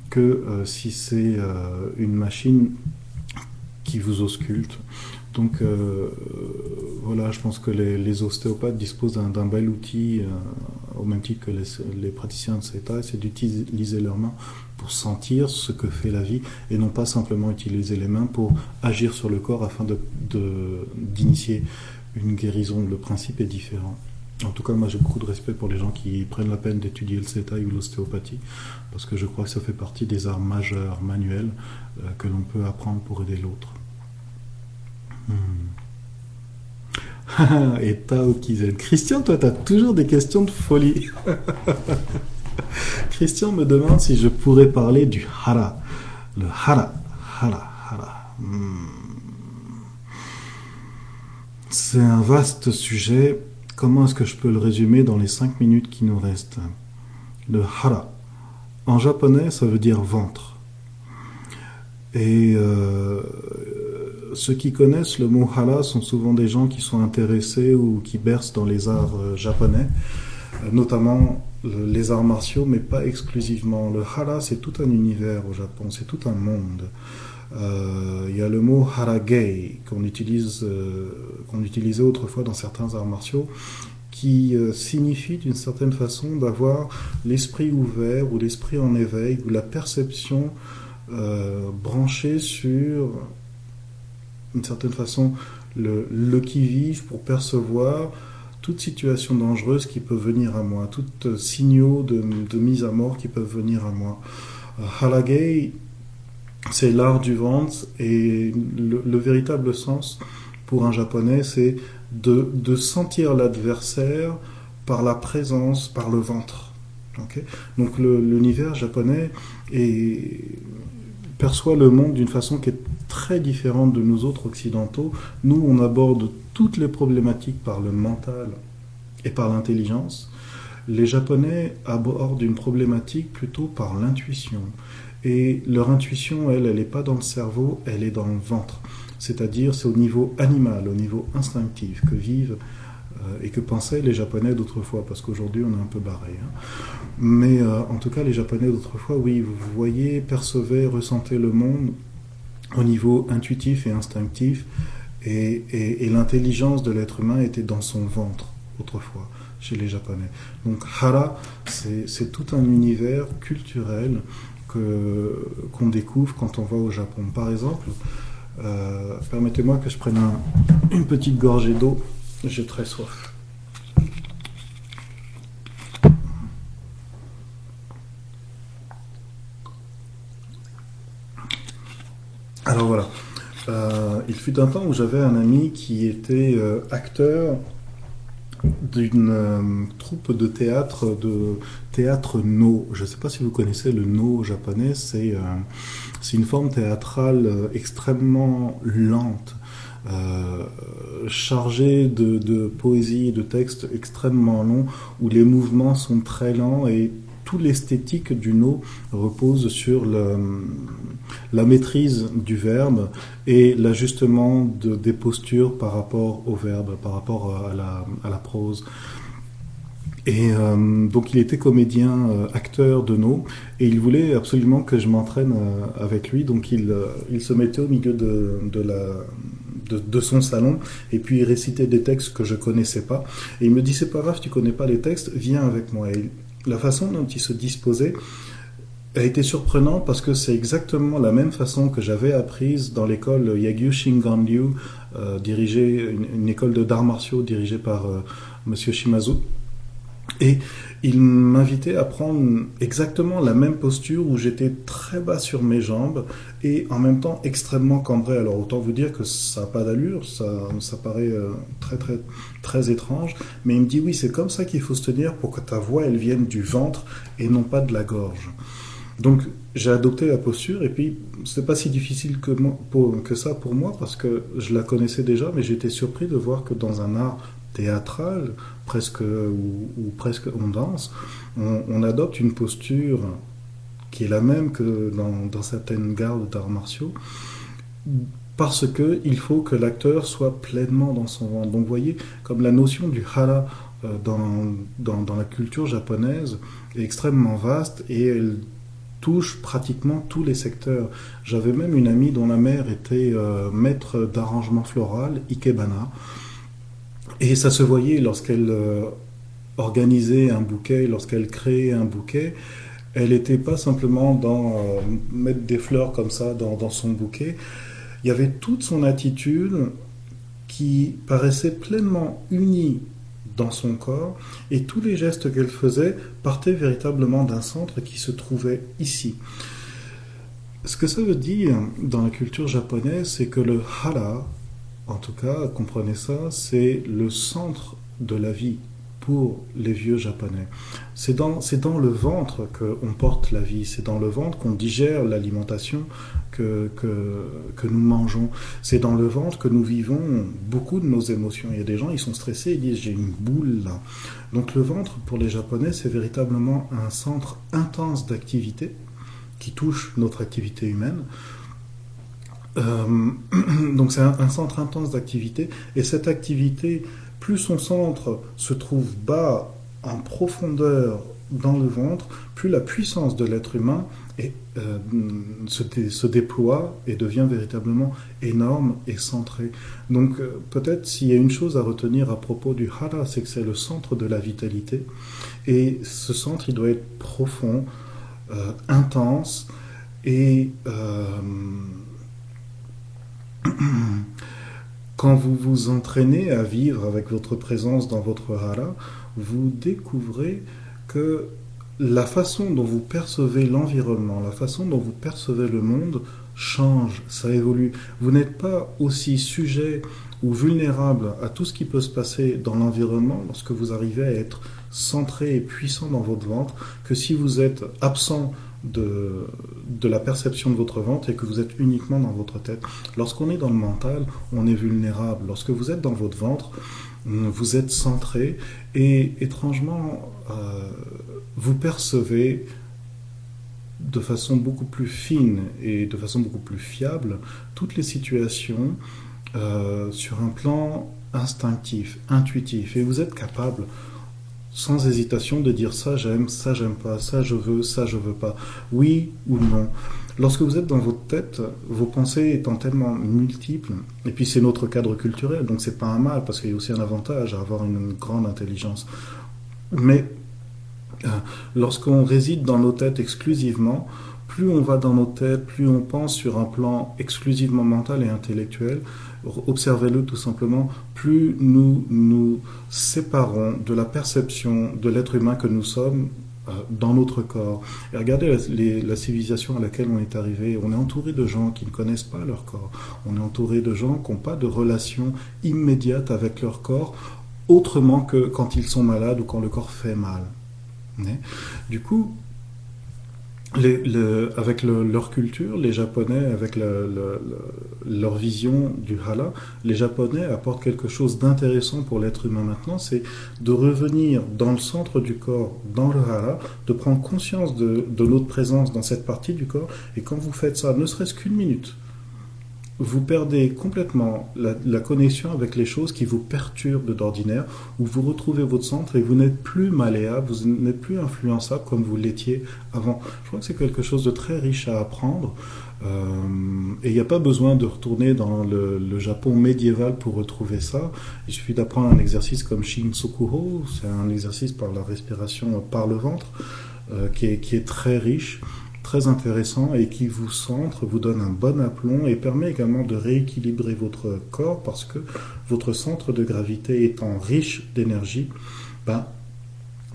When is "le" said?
19.29-19.39, 22.87-22.97, 27.17-27.23, 46.37-46.45, 54.51-54.59, 57.49-57.61, 65.19-65.27, 73.89-74.01, 78.49-78.59, 95.75-96.39, 108.77-109.17, 116.09-116.19, 121.75-121.89, 127.81-127.91, 137.15-137.21, 138.27-138.37, 151.37-151.51, 193.91-194.05, 333.59-333.81, 337.07-337.29, 341.97-342.09, 344.19-344.27, 349.15-349.25, 354.75-354.81, 371.77-371.87, 383.63-383.75, 405.67-405.81, 423.69-423.75, 489.59-489.67, 493.97-494.51, 494.83-495.03, 496.75-497.39, 504.71-504.77, 506.09-506.19, 528.63-529.19, 536.07-536.15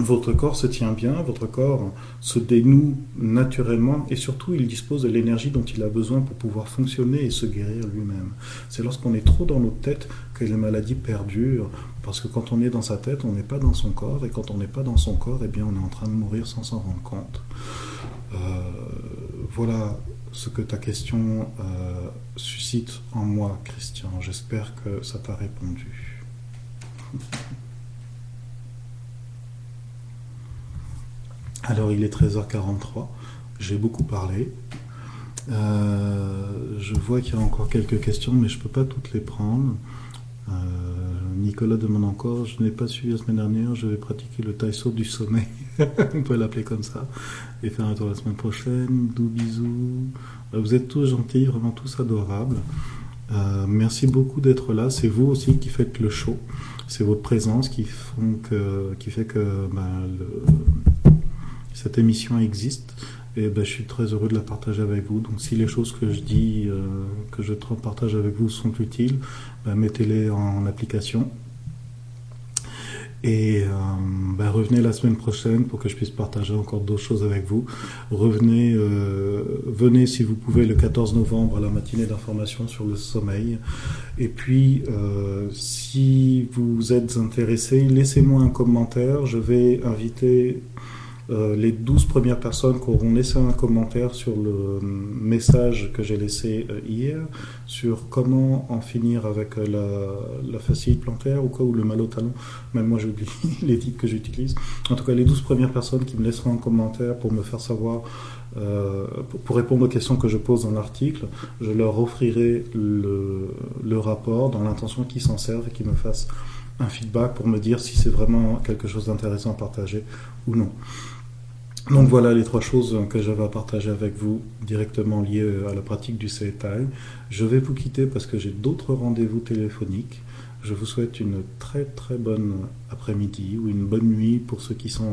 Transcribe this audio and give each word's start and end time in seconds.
votre 0.00 0.32
corps 0.32 0.56
se 0.56 0.66
tient 0.66 0.90
bien, 0.90 1.12
votre 1.22 1.46
corps 1.46 1.92
se 2.20 2.40
dénoue 2.40 2.96
naturellement 3.16 4.04
et 4.10 4.16
surtout 4.16 4.54
il 4.54 4.66
dispose 4.66 5.02
de 5.02 5.08
l'énergie 5.08 5.50
dont 5.50 5.62
il 5.62 5.80
a 5.84 5.88
besoin 5.88 6.20
pour 6.20 6.34
pouvoir 6.34 6.66
fonctionner 6.66 7.22
et 7.22 7.30
se 7.30 7.46
guérir 7.46 7.86
lui-même. 7.94 8.30
C'est 8.68 8.82
lorsqu'on 8.82 9.14
est 9.14 9.24
trop 9.24 9.44
dans 9.44 9.60
notre 9.60 9.78
tête 9.78 10.08
que 10.34 10.44
les 10.44 10.56
maladies 10.56 10.96
perdurent 10.96 11.70
parce 12.02 12.20
que 12.20 12.26
quand 12.26 12.50
on 12.50 12.60
est 12.60 12.70
dans 12.70 12.82
sa 12.82 12.96
tête, 12.96 13.24
on 13.24 13.30
n'est 13.30 13.42
pas 13.44 13.60
dans 13.60 13.74
son 13.74 13.90
corps 13.90 14.24
et 14.24 14.28
quand 14.28 14.50
on 14.50 14.56
n'est 14.56 14.66
pas 14.66 14.82
dans 14.82 14.96
son 14.96 15.14
corps, 15.14 15.42
eh 15.44 15.48
bien 15.48 15.64
on 15.70 15.80
est 15.80 15.84
en 15.84 15.88
train 15.88 16.08
de 16.08 16.14
mourir 16.14 16.48
sans 16.48 16.64
s'en 16.64 16.80
rendre 16.80 17.02
compte. 17.04 17.42
Euh, 18.34 18.70
voilà 19.50 19.96
ce 20.32 20.50
que 20.50 20.62
ta 20.62 20.76
question 20.76 21.50
euh, 21.60 22.08
suscite 22.36 23.00
en 23.12 23.24
moi, 23.24 23.58
Christian. 23.64 24.10
J'espère 24.20 24.74
que 24.82 25.02
ça 25.02 25.18
t'a 25.18 25.34
répondu. 25.34 26.20
Alors 31.64 31.90
il 31.92 32.04
est 32.04 32.14
13h43, 32.14 33.08
j'ai 33.58 33.76
beaucoup 33.76 34.04
parlé. 34.04 34.52
Euh, 35.50 36.78
je 36.78 36.94
vois 36.94 37.20
qu'il 37.20 37.34
y 37.34 37.36
a 37.36 37.40
encore 37.40 37.68
quelques 37.68 38.00
questions, 38.00 38.32
mais 38.32 38.48
je 38.48 38.56
ne 38.58 38.62
peux 38.62 38.68
pas 38.68 38.84
toutes 38.84 39.12
les 39.12 39.20
prendre. 39.20 39.76
Nicolas 41.36 41.76
demande 41.76 42.04
encore, 42.04 42.46
je 42.46 42.62
n'ai 42.62 42.70
pas 42.70 42.86
suivi 42.86 43.12
la 43.12 43.18
semaine 43.18 43.36
dernière, 43.36 43.74
je 43.74 43.86
vais 43.86 43.96
pratiquer 43.96 44.42
le 44.42 44.54
taïso 44.54 44.90
du 44.90 45.04
sommeil, 45.04 45.46
on 46.14 46.22
peut 46.22 46.36
l'appeler 46.36 46.64
comme 46.64 46.82
ça, 46.82 47.06
et 47.62 47.70
faire 47.70 47.86
un 47.86 47.94
tour 47.94 48.08
la 48.08 48.14
semaine 48.14 48.34
prochaine. 48.34 49.08
Dou 49.14 49.28
bisous. 49.28 50.08
Euh, 50.54 50.60
vous 50.60 50.74
êtes 50.74 50.88
tous 50.88 51.06
gentils, 51.06 51.46
vraiment 51.46 51.70
tous 51.70 52.00
adorables. 52.00 52.56
Euh, 53.30 53.66
merci 53.68 54.06
beaucoup 54.06 54.40
d'être 54.40 54.72
là. 54.72 54.90
C'est 54.90 55.08
vous 55.08 55.26
aussi 55.26 55.58
qui 55.58 55.68
faites 55.68 55.98
le 56.00 56.10
show. 56.10 56.36
C'est 56.88 57.04
votre 57.04 57.22
présence 57.22 57.68
qui, 57.68 57.84
fait 57.84 59.24
que 59.24 59.68
ben, 59.72 60.08
cette 61.74 61.98
émission 61.98 62.38
existe. 62.38 62.94
Et 63.36 63.48
ben, 63.48 63.62
je 63.62 63.70
suis 63.70 63.84
très 63.84 64.04
heureux 64.04 64.28
de 64.28 64.34
la 64.34 64.40
partager 64.40 64.82
avec 64.82 65.06
vous. 65.06 65.20
Donc 65.20 65.40
si 65.40 65.54
les 65.54 65.68
choses 65.68 65.92
que 65.92 66.10
je 66.10 66.20
dis, 66.20 66.64
euh, 66.66 66.86
que 67.30 67.42
je 67.42 67.52
partage 67.52 68.14
avec 68.14 68.34
vous 68.36 68.48
sont 68.48 68.72
utiles, 68.80 69.18
ben, 69.64 69.74
mettez-les 69.74 70.30
en 70.30 70.66
application. 70.66 71.30
Et 73.24 73.62
euh, 73.62 73.66
ben, 74.36 74.48
revenez 74.48 74.80
la 74.80 74.92
semaine 74.92 75.16
prochaine 75.16 75.64
pour 75.64 75.80
que 75.80 75.88
je 75.88 75.96
puisse 75.96 76.10
partager 76.10 76.54
encore 76.54 76.80
d'autres 76.80 77.02
choses 77.02 77.24
avec 77.24 77.46
vous. 77.46 77.66
Revenez, 78.10 78.74
euh, 78.74 79.60
venez 79.66 80.06
si 80.06 80.22
vous 80.22 80.34
pouvez 80.34 80.66
le 80.66 80.76
14 80.76 81.14
novembre 81.16 81.56
à 81.56 81.60
la 81.60 81.68
matinée 81.68 82.06
d'information 82.06 82.68
sur 82.68 82.84
le 82.84 82.94
sommeil. 82.94 83.58
Et 84.18 84.28
puis, 84.28 84.82
euh, 84.88 85.48
si 85.52 86.48
vous 86.52 86.92
êtes 86.92 87.16
intéressé, 87.16 87.80
laissez-moi 87.80 88.42
un 88.42 88.50
commentaire. 88.50 89.26
Je 89.26 89.38
vais 89.38 89.80
inviter 89.84 90.62
euh, 91.30 91.54
les 91.56 91.72
12 91.72 92.06
premières 92.06 92.40
personnes 92.40 92.80
qui 92.80 92.88
auront 92.88 93.12
laissé 93.12 93.38
un 93.38 93.52
commentaire 93.52 94.14
sur 94.14 94.34
le 94.34 94.80
message 94.82 95.92
que 95.92 96.02
j'ai 96.02 96.16
laissé 96.16 96.66
euh, 96.70 96.80
hier 96.88 97.18
sur 97.66 98.08
comment 98.08 98.66
en 98.72 98.80
finir 98.80 99.26
avec 99.26 99.58
euh, 99.58 99.66
la, 99.66 100.52
la 100.52 100.58
fasciite 100.58 101.00
plantaire 101.00 101.44
ou 101.44 101.48
quoi, 101.48 101.66
ou 101.66 101.72
le 101.72 101.84
mal 101.84 102.00
au 102.00 102.06
talon. 102.06 102.32
Même 102.72 102.86
moi, 102.86 102.98
j'oublie 102.98 103.28
les 103.62 103.78
titres 103.78 103.98
que 103.98 104.06
j'utilise. 104.06 104.54
En 104.90 104.94
tout 104.94 105.04
cas, 105.04 105.12
les 105.12 105.24
12 105.24 105.42
premières 105.42 105.70
personnes 105.70 106.04
qui 106.04 106.16
me 106.16 106.24
laisseront 106.24 106.54
un 106.54 106.58
commentaire 106.58 107.18
pour 107.18 107.32
me 107.32 107.42
faire 107.42 107.60
savoir, 107.60 108.02
euh, 108.56 109.06
pour, 109.44 109.56
répondre 109.56 109.84
aux 109.84 109.88
questions 109.88 110.16
que 110.16 110.28
je 110.28 110.38
pose 110.38 110.62
dans 110.62 110.70
l'article, 110.70 111.26
je 111.60 111.70
leur 111.70 112.00
offrirai 112.00 112.64
le, 112.74 113.48
le 113.84 113.98
rapport 113.98 114.48
dans 114.50 114.62
l'intention 114.62 115.04
qu'ils 115.04 115.20
s'en 115.20 115.36
servent 115.36 115.68
et 115.68 115.70
qu'ils 115.70 115.86
me 115.86 115.94
fassent 115.94 116.28
un 116.80 116.86
feedback 116.86 117.34
pour 117.34 117.46
me 117.46 117.58
dire 117.58 117.80
si 117.80 117.96
c'est 117.96 118.08
vraiment 118.08 118.56
quelque 118.56 118.88
chose 118.88 119.06
d'intéressant 119.06 119.50
à 119.50 119.54
partager 119.54 120.04
ou 120.46 120.56
non. 120.56 120.70
Donc 121.90 122.08
voilà 122.08 122.34
les 122.34 122.44
trois 122.44 122.60
choses 122.60 122.96
que 123.08 123.22
j'avais 123.22 123.44
à 123.44 123.48
partager 123.48 123.90
avec 123.90 124.14
vous 124.16 124.42
directement 124.62 125.22
liées 125.22 125.48
à 125.70 125.74
la 125.74 125.80
pratique 125.80 126.18
du 126.18 126.28
CETAI. 126.28 126.86
Je 127.30 127.44
vais 127.46 127.60
vous 127.60 127.72
quitter 127.72 128.04
parce 128.04 128.26
que 128.26 128.38
j'ai 128.38 128.50
d'autres 128.50 128.92
rendez-vous 128.92 129.38
téléphoniques. 129.38 130.20
Je 130.62 130.74
vous 130.74 130.84
souhaite 130.84 131.18
une 131.18 131.42
très 131.58 131.84
très 131.84 132.16
bonne 132.16 132.66
après-midi 132.90 133.58
ou 133.62 133.68
une 133.68 133.86
bonne 133.86 134.06
nuit 134.06 134.38
pour 134.38 134.60
ceux 134.60 134.74
qui 134.74 134.90
sont 134.90 135.04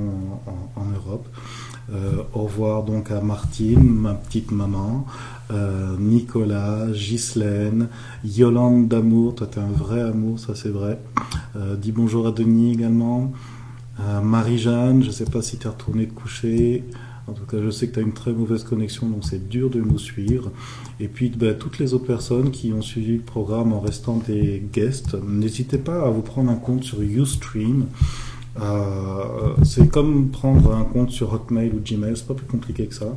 en, 0.47 0.81
en 0.81 0.85
Europe. 0.85 1.27
Euh, 1.93 2.23
au 2.33 2.43
revoir 2.43 2.83
donc 2.83 3.11
à 3.11 3.21
Martine, 3.21 3.87
ma 3.87 4.15
petite 4.15 4.51
maman, 4.51 5.05
euh, 5.51 5.95
Nicolas, 5.99 6.87
Ghislaine, 6.91 7.89
Yolande 8.23 8.87
d'amour, 8.87 9.35
toi 9.35 9.47
t'es 9.47 9.59
un 9.59 9.71
vrai 9.71 10.01
amour, 10.01 10.39
ça 10.39 10.55
c'est 10.55 10.69
vrai. 10.69 10.99
Euh, 11.55 11.75
dis 11.75 11.91
bonjour 11.91 12.27
à 12.27 12.31
Denis 12.31 12.73
également. 12.73 13.31
Euh, 13.99 14.21
Marie-Jeanne, 14.21 15.01
je 15.01 15.07
ne 15.07 15.11
sais 15.13 15.25
pas 15.25 15.41
si 15.41 15.57
tu 15.57 15.67
es 15.67 15.69
retournée 15.69 16.07
te 16.07 16.13
coucher. 16.13 16.83
En 17.27 17.33
tout 17.33 17.45
cas, 17.45 17.57
je 17.63 17.69
sais 17.71 17.87
que 17.87 17.93
tu 17.93 17.99
as 17.99 18.03
une 18.03 18.13
très 18.13 18.33
mauvaise 18.33 18.63
connexion, 18.63 19.07
donc 19.07 19.23
c'est 19.23 19.49
dur 19.49 19.69
de 19.69 19.81
nous 19.81 19.97
suivre. 19.97 20.51
Et 20.99 21.07
puis, 21.07 21.29
ben, 21.29 21.57
toutes 21.57 21.79
les 21.79 21.93
autres 21.93 22.05
personnes 22.05 22.51
qui 22.51 22.71
ont 22.71 22.83
suivi 22.83 23.17
le 23.17 23.23
programme 23.23 23.73
en 23.73 23.79
restant 23.79 24.17
des 24.17 24.63
guests, 24.71 25.15
n'hésitez 25.27 25.79
pas 25.79 26.05
à 26.05 26.09
vous 26.09 26.21
prendre 26.21 26.51
un 26.51 26.55
compte 26.55 26.83
sur 26.83 27.01
Ustream. 27.01 27.85
Euh, 28.61 29.53
c'est 29.63 29.89
comme 29.89 30.29
prendre 30.29 30.73
un 30.73 30.85
compte 30.85 31.11
sur 31.11 31.33
Hotmail 31.33 31.71
ou 31.73 31.81
Gmail, 31.83 32.15
c'est 32.15 32.27
pas 32.27 32.35
plus 32.35 32.45
compliqué 32.45 32.85
que 32.85 32.95
ça. 32.95 33.07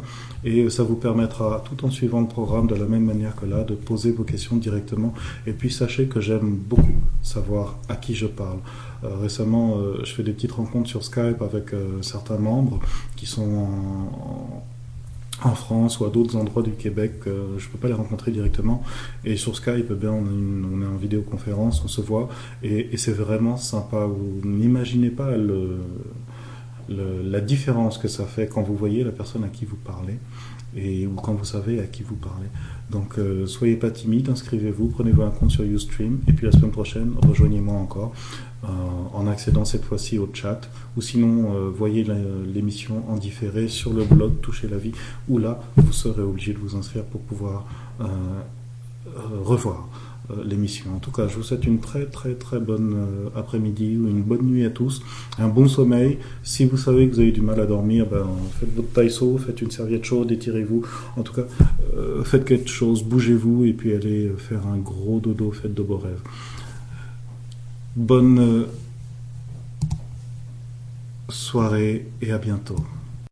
Et 0.42 0.68
ça 0.70 0.82
vous 0.82 0.96
permettra, 0.96 1.62
tout 1.64 1.84
en 1.84 1.90
suivant 1.90 2.20
le 2.20 2.26
programme 2.26 2.66
de 2.66 2.74
la 2.74 2.86
même 2.86 3.04
manière 3.04 3.36
que 3.36 3.46
là, 3.46 3.62
de 3.62 3.74
poser 3.74 4.10
vos 4.10 4.24
questions 4.24 4.56
directement. 4.56 5.14
Et 5.46 5.52
puis 5.52 5.70
sachez 5.70 6.06
que 6.06 6.20
j'aime 6.20 6.56
beaucoup 6.56 6.94
savoir 7.22 7.78
à 7.88 7.96
qui 7.96 8.14
je 8.14 8.26
parle. 8.26 8.58
Euh, 9.05 9.16
récemment, 9.20 9.76
euh, 9.76 10.01
je 10.05 10.12
fais 10.12 10.22
des 10.22 10.32
petites 10.32 10.53
rencontres 10.53 10.88
sur 10.88 11.05
Skype 11.05 11.40
avec 11.40 11.72
euh, 11.72 12.03
certains 12.03 12.38
membres 12.38 12.80
qui 13.16 13.26
sont 13.26 13.68
en, 15.44 15.55
France 15.55 16.01
ou 16.01 16.05
à 16.05 16.11
d'autres 16.11 16.36
endroits 16.36 16.64
du 16.64 16.72
Québec, 16.72 17.12
je 17.24 17.30
ne 17.30 17.72
peux 17.72 17.78
pas 17.78 17.86
les 17.86 17.94
rencontrer 17.94 18.32
directement. 18.32 18.82
Et 19.24 19.36
sur 19.36 19.55
Skype, 19.55 19.86
eh 19.88 19.94
bien, 19.94 20.11
on, 20.11 20.82
est 20.82 20.86
en 20.86 20.96
vidéoconférence, 20.96 21.80
on 21.84 21.88
se 21.88 22.01
voit, 22.01 22.28
et, 22.64 22.96
c'est 22.96 23.12
vraiment 23.12 23.57
sympa. 23.57 24.05
Vous 24.07 24.40
n'imaginez 24.44 25.11
pas 25.11 25.30
la 26.88 27.40
différence 27.40 27.99
que 27.99 28.09
ça 28.09 28.24
fait 28.24 28.49
quand 28.49 28.62
vous 28.62 28.74
voyez 28.74 29.05
la 29.05 29.12
personne 29.12 29.44
à 29.44 29.49
qui 29.49 29.64
vous 29.64 29.76
parlez, 29.76 30.18
et, 30.76 31.07
ou 31.07 31.14
quand 31.14 31.34
vous 31.34 31.44
savez 31.44 31.78
à 31.78 31.86
qui 31.86 32.03
vous 32.03 32.16
parlez. 32.16 32.49
Donc, 32.91 33.18
euh, 33.18 33.47
soyez 33.47 33.76
pas 33.76 33.91
timide, 33.91 34.30
inscrivez-vous, 34.30 34.89
prenez-vous 34.89 35.22
un 35.22 35.30
compte 35.30 35.51
sur 35.51 35.64
Ustream, 35.64 36.20
et 36.26 36.32
puis 36.32 36.47
la 36.47 36.53
semaine 36.53 36.70
prochaine, 36.70 37.12
rejoignez-moi 37.26 37.74
encore 37.74 38.12
euh, 38.64 38.68
en 39.12 39.26
accédant 39.26 39.66
cette 39.66 39.84
fois-ci 39.84 40.18
au 40.18 40.28
chat, 40.32 40.61
ou 40.97 41.03
sinon, 41.03 41.55
euh, 41.55 41.68
voyez 41.68 42.07
l'émission 42.53 43.05
en 43.11 43.16
différé 43.16 43.68
sur 43.68 43.93
le 43.93 44.05
blog 44.05 44.41
Toucher 44.41 44.68
la 44.68 44.78
vie, 44.78 44.93
où 45.28 45.39
là, 45.39 45.61
vous 45.76 45.93
serez 45.93 46.22
obligé 46.22 46.55
de 46.55 46.59
vous 46.59 46.76
inscrire 46.76 47.05
pour 47.05 47.20
pouvoir 47.20 47.66
revoir 49.43 49.89
l'émission. 50.44 50.94
En 50.96 50.98
tout 50.98 51.10
cas, 51.10 51.28
je 51.28 51.36
vous 51.36 51.42
souhaite 51.42 51.64
une 51.64 51.80
très 51.80 52.06
très 52.06 52.34
très 52.34 52.58
bonne 52.58 52.94
euh, 52.94 53.38
après-midi 53.38 53.96
ou 53.96 54.08
une 54.08 54.22
bonne 54.22 54.42
nuit 54.42 54.64
à 54.64 54.70
tous, 54.70 55.02
un 55.38 55.48
bon 55.48 55.68
sommeil. 55.68 56.18
Si 56.42 56.64
vous 56.64 56.76
savez 56.76 57.08
que 57.08 57.14
vous 57.14 57.20
avez 57.20 57.32
du 57.32 57.40
mal 57.40 57.60
à 57.60 57.66
dormir, 57.66 58.06
ben, 58.06 58.26
faites 58.58 58.74
votre 58.74 58.92
taïso, 58.92 59.38
faites 59.38 59.60
une 59.62 59.70
serviette 59.70 60.04
chaude, 60.04 60.30
étirez-vous. 60.30 60.84
En 61.16 61.22
tout 61.22 61.32
cas, 61.32 61.46
euh, 61.96 62.22
faites 62.24 62.44
quelque 62.44 62.68
chose, 62.68 63.02
bougez-vous 63.02 63.64
et 63.64 63.72
puis 63.72 63.94
allez 63.94 64.30
faire 64.36 64.66
un 64.66 64.78
gros 64.78 65.20
dodo, 65.20 65.50
faites 65.50 65.74
de 65.74 65.82
beaux 65.82 65.98
rêves. 65.98 66.22
Bonne 67.96 68.66
soirée 71.28 72.06
et 72.22 72.32
à 72.32 72.38
bientôt. 72.38 72.76